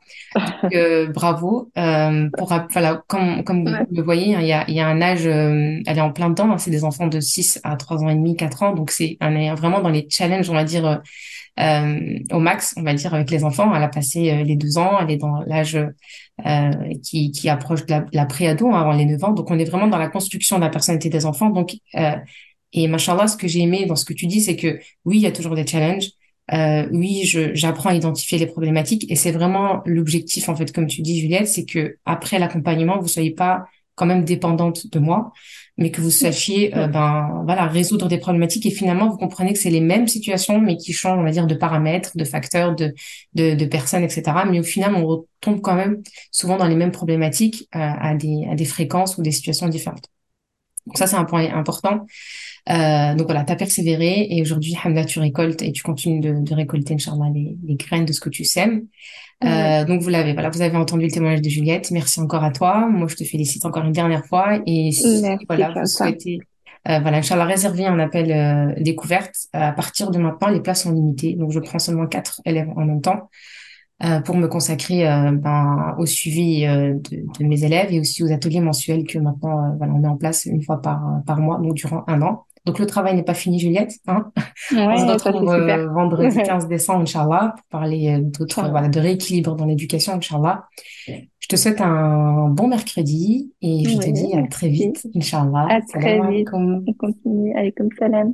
Donc 0.64 0.74
euh, 0.74 1.08
bravo. 1.14 1.72
Euh, 1.78 2.30
pour 2.38 2.54
voilà, 2.72 3.04
comme 3.08 3.44
comme 3.44 3.66
vous 3.66 3.96
le 3.96 4.04
voyez, 4.04 4.36
hein, 4.36 4.42
il 4.42 4.48
y 4.48 4.54
a, 4.54 4.66
il 4.68 4.76
y 4.76 4.80
a 4.80 4.88
un 4.88 5.02
âge, 5.02 5.28
euh, 5.28 5.80
elle 5.86 5.98
est 5.98 6.02
en 6.02 6.12
plein 6.12 6.30
dedans. 6.32 6.52
hein, 6.52 6.58
c'est 6.58 6.72
des 6.72 6.84
enfants 6.84 7.08
de 7.08 7.20
6 7.20 7.60
à 7.64 7.76
3 7.78 8.04
ans 8.04 8.10
et 8.10 8.16
demi, 8.16 8.36
4 8.36 8.64
ans. 8.64 8.74
Donc 8.74 8.92
c'est 8.92 9.18
on 9.22 9.36
est 9.36 9.54
vraiment 9.56 9.82
dans 9.82 9.90
les 9.90 10.08
challenges, 10.10 10.50
on 10.50 10.56
va 10.56 10.64
dire. 10.64 11.02
Euh, 11.60 12.20
au 12.32 12.40
max, 12.40 12.74
on 12.78 12.84
va 12.84 12.94
dire, 12.94 13.14
avec 13.14 13.32
les 13.32 13.44
enfants. 13.44 13.74
Elle 13.76 13.84
a 13.84 13.88
passé 13.88 14.32
euh, 14.32 14.44
les 14.44 14.56
deux 14.56 14.78
ans, 14.78 15.00
elle 15.00 15.12
est 15.12 15.18
dans 15.18 15.42
l'âge 15.42 15.78
euh, 16.46 16.72
qui, 17.04 17.32
qui 17.32 17.50
approche 17.50 17.86
de 17.86 17.92
la, 17.92 18.06
la 18.14 18.26
pré-ado, 18.26 18.70
hein, 18.72 18.80
avant 18.82 18.94
les 18.94 19.06
9 19.06 19.24
ans. 19.24 19.32
Donc, 19.32 19.50
on 19.52 19.60
est 19.60 19.66
vraiment 19.66 19.88
dans 19.88 19.98
la 19.98 20.10
construction 20.10 20.58
de 20.58 20.62
la 20.62 20.70
personnalité 20.70 21.10
des 21.10 21.26
enfants. 21.26 21.50
Donc, 21.50 21.76
et 22.74 22.88
machallah, 22.88 23.28
ce 23.28 23.38
que 23.38 23.48
j'ai 23.48 23.62
aimé 23.62 23.86
dans 23.86 23.96
ce 23.96 24.06
que 24.06 24.14
tu 24.14 24.28
dis, 24.28 24.42
c'est 24.42 24.56
que 24.56 24.80
oui, 25.06 25.18
il 25.18 25.22
y 25.22 25.26
a 25.26 25.32
toujours 25.32 25.56
des 25.56 25.66
challenges. 25.66 26.10
Euh, 26.54 26.88
oui, 26.92 27.24
j'apprends 27.54 27.90
à 27.90 27.94
identifier 27.94 28.38
les 28.38 28.48
problématiques 28.48 29.10
et 29.12 29.16
c'est 29.16 29.32
vraiment 29.32 29.82
l'objectif, 29.86 30.48
en 30.50 30.56
fait, 30.56 30.72
comme 30.74 30.88
tu 30.88 31.02
dis, 31.02 31.20
Juliette, 31.20 31.48
c'est 31.48 31.66
que 31.66 31.98
après 32.06 32.40
l'accompagnement, 32.40 33.00
vous 33.00 33.08
soyez 33.08 33.32
pas 33.32 33.66
quand 33.96 34.06
même 34.06 34.24
dépendante 34.24 34.88
de 34.92 35.00
moi, 35.00 35.34
mais 35.78 35.92
que 35.92 36.02
vous 36.02 36.10
sachiez, 36.10 36.76
euh, 36.76 36.88
ben, 36.88 37.42
voilà, 37.46 37.68
résoudre 37.68 38.08
des 38.08 38.18
problématiques 38.18 38.66
et 38.66 38.72
finalement, 38.72 39.10
vous 39.10 39.18
comprenez 39.18 39.54
que 39.54 39.60
c'est 39.60 39.70
les 39.70 39.82
mêmes 39.82 40.08
situations, 40.08 40.60
mais 40.60 40.76
qui 40.78 40.94
changent, 40.94 41.20
on 41.20 41.24
va 41.24 41.32
dire, 41.32 41.48
de 41.48 41.56
paramètres, 41.56 42.12
de 42.16 42.24
facteurs, 42.24 42.76
de, 42.76 42.94
de, 43.36 43.54
de 43.56 43.66
personnes, 43.66 44.04
etc. 44.04 44.24
Mais 44.50 44.60
au 44.60 44.64
final, 44.64 44.96
on 44.96 45.06
retombe 45.06 45.62
quand 45.62 45.76
même 45.76 46.02
souvent 46.32 46.58
dans 46.58 46.68
les 46.68 46.76
mêmes 46.76 46.92
problématiques, 46.92 47.68
euh, 47.76 47.80
à 47.80 48.16
des, 48.16 48.48
à 48.52 48.56
des 48.56 48.66
fréquences 48.66 49.18
ou 49.18 49.22
des 49.22 49.32
situations 49.32 49.70
différentes. 49.70 50.08
Donc 50.88 50.98
ça, 50.98 51.08
c'est 51.08 51.16
un 51.16 51.26
point 51.26 51.54
important. 51.54 52.06
Euh, 52.70 53.16
donc 53.16 53.28
voilà, 53.28 53.44
t'as 53.44 53.56
persévéré 53.56 54.28
et 54.30 54.42
aujourd'hui, 54.42 54.76
Hamda, 54.84 55.06
tu 55.06 55.20
récoltes 55.20 55.62
et 55.62 55.72
tu 55.72 55.84
continues 55.84 56.20
de, 56.20 56.42
de 56.42 56.54
récolter, 56.54 56.96
Inch'Allah, 56.96 57.30
les, 57.34 57.56
les 57.66 57.76
graines 57.76 58.06
de 58.06 58.12
ce 58.12 58.20
que 58.20 58.30
tu 58.30 58.44
sèmes. 58.44 58.88
Euh, 59.44 59.86
donc 59.86 60.02
vous 60.02 60.10
l'avez, 60.10 60.34
voilà, 60.34 60.50
vous 60.50 60.62
avez 60.62 60.76
entendu 60.76 61.06
le 61.06 61.12
témoignage 61.12 61.42
de 61.42 61.50
Juliette. 61.50 61.92
Merci 61.92 62.20
encore 62.20 62.44
à 62.44 62.52
toi. 62.52 62.88
Moi, 62.90 63.08
je 63.08 63.16
te 63.16 63.24
félicite 63.24 63.66
encore 63.66 63.86
une 63.86 63.92
dernière 63.92 64.26
fois. 64.26 64.60
Et 64.66 64.92
si, 64.92 65.22
Merci, 65.22 65.46
voilà, 65.48 65.74
vous 65.76 65.86
souhaitez, 65.86 66.40
euh, 66.90 67.00
voilà, 67.00 67.18
Inch'Allah, 67.18 67.46
réserver 67.46 67.86
un 67.86 68.00
appel 68.00 68.32
euh, 68.32 68.74
découverte. 68.82 69.36
À 69.54 69.72
partir 69.72 70.12
de 70.12 70.18
maintenant, 70.18 70.50
les 70.50 70.60
places 70.60 70.84
sont 70.84 70.92
limitées. 70.92 71.36
Donc 71.36 71.52
je 71.52 71.60
prends 71.60 71.80
seulement 71.80 72.08
quatre 72.08 72.42
élèves 72.46 72.70
en 72.76 72.86
même 72.86 73.02
temps 73.02 73.30
euh, 74.04 74.20
pour 74.22 74.36
me 74.36 74.48
consacrer 74.48 75.08
euh, 75.10 75.32
ben, 75.32 75.96
au 75.98 76.06
suivi 76.06 76.66
euh, 76.66 76.94
de, 76.96 77.24
de 77.40 77.46
mes 77.46 77.64
élèves 77.64 77.92
et 77.92 78.00
aussi 78.00 78.24
aux 78.24 78.32
ateliers 78.32 78.60
mensuels 78.62 79.06
que 79.06 79.18
maintenant, 79.20 79.76
voilà, 79.78 79.94
on 79.94 80.00
met 80.00 80.08
en 80.08 80.18
place 80.18 80.46
une 80.46 80.62
fois 80.64 80.82
par, 80.82 81.02
par 81.26 81.40
mois, 81.40 81.58
donc 81.60 81.74
durant 81.76 82.04
un 82.08 82.22
an. 82.22 82.46
Donc 82.66 82.80
le 82.80 82.86
travail 82.86 83.16
n'est 83.16 83.24
pas 83.24 83.34
fini, 83.34 83.60
Juliette. 83.60 83.94
Hein 84.08 84.32
on 84.72 84.98
se 84.98 85.06
Ouais, 85.06 85.14
retrouve 85.14 85.50
euh, 85.50 85.88
vendredi 85.94 86.38
15 86.44 86.68
décembre, 86.68 87.02
Inch'Allah, 87.02 87.54
pour 87.56 87.66
parler 87.80 88.20
d'autres, 88.20 88.60
Inch'Allah. 88.60 88.72
voilà, 88.72 88.90
de 88.90 89.00
rééquilibre 89.00 89.56
dans 89.56 89.66
l'éducation, 89.66 90.14
Inch'Allah. 90.14 90.66
Je 91.40 91.48
te 91.48 91.56
souhaite 91.56 91.80
un 91.82 92.50
bon 92.50 92.68
mercredi 92.68 93.54
et 93.62 93.86
je 93.86 93.98
te 93.98 94.10
dis 94.10 94.34
à 94.36 94.44
très 94.48 94.68
vite, 94.68 95.08
Inch'Allah. 95.16 95.68
À 95.70 95.80
Salam 95.82 96.02
très 96.02 96.20
vite. 96.20 96.50
alaikum. 96.50 96.84
On 96.88 96.94
continue. 96.94 97.54
Alaykoum 97.56 97.90
salam. 97.98 98.26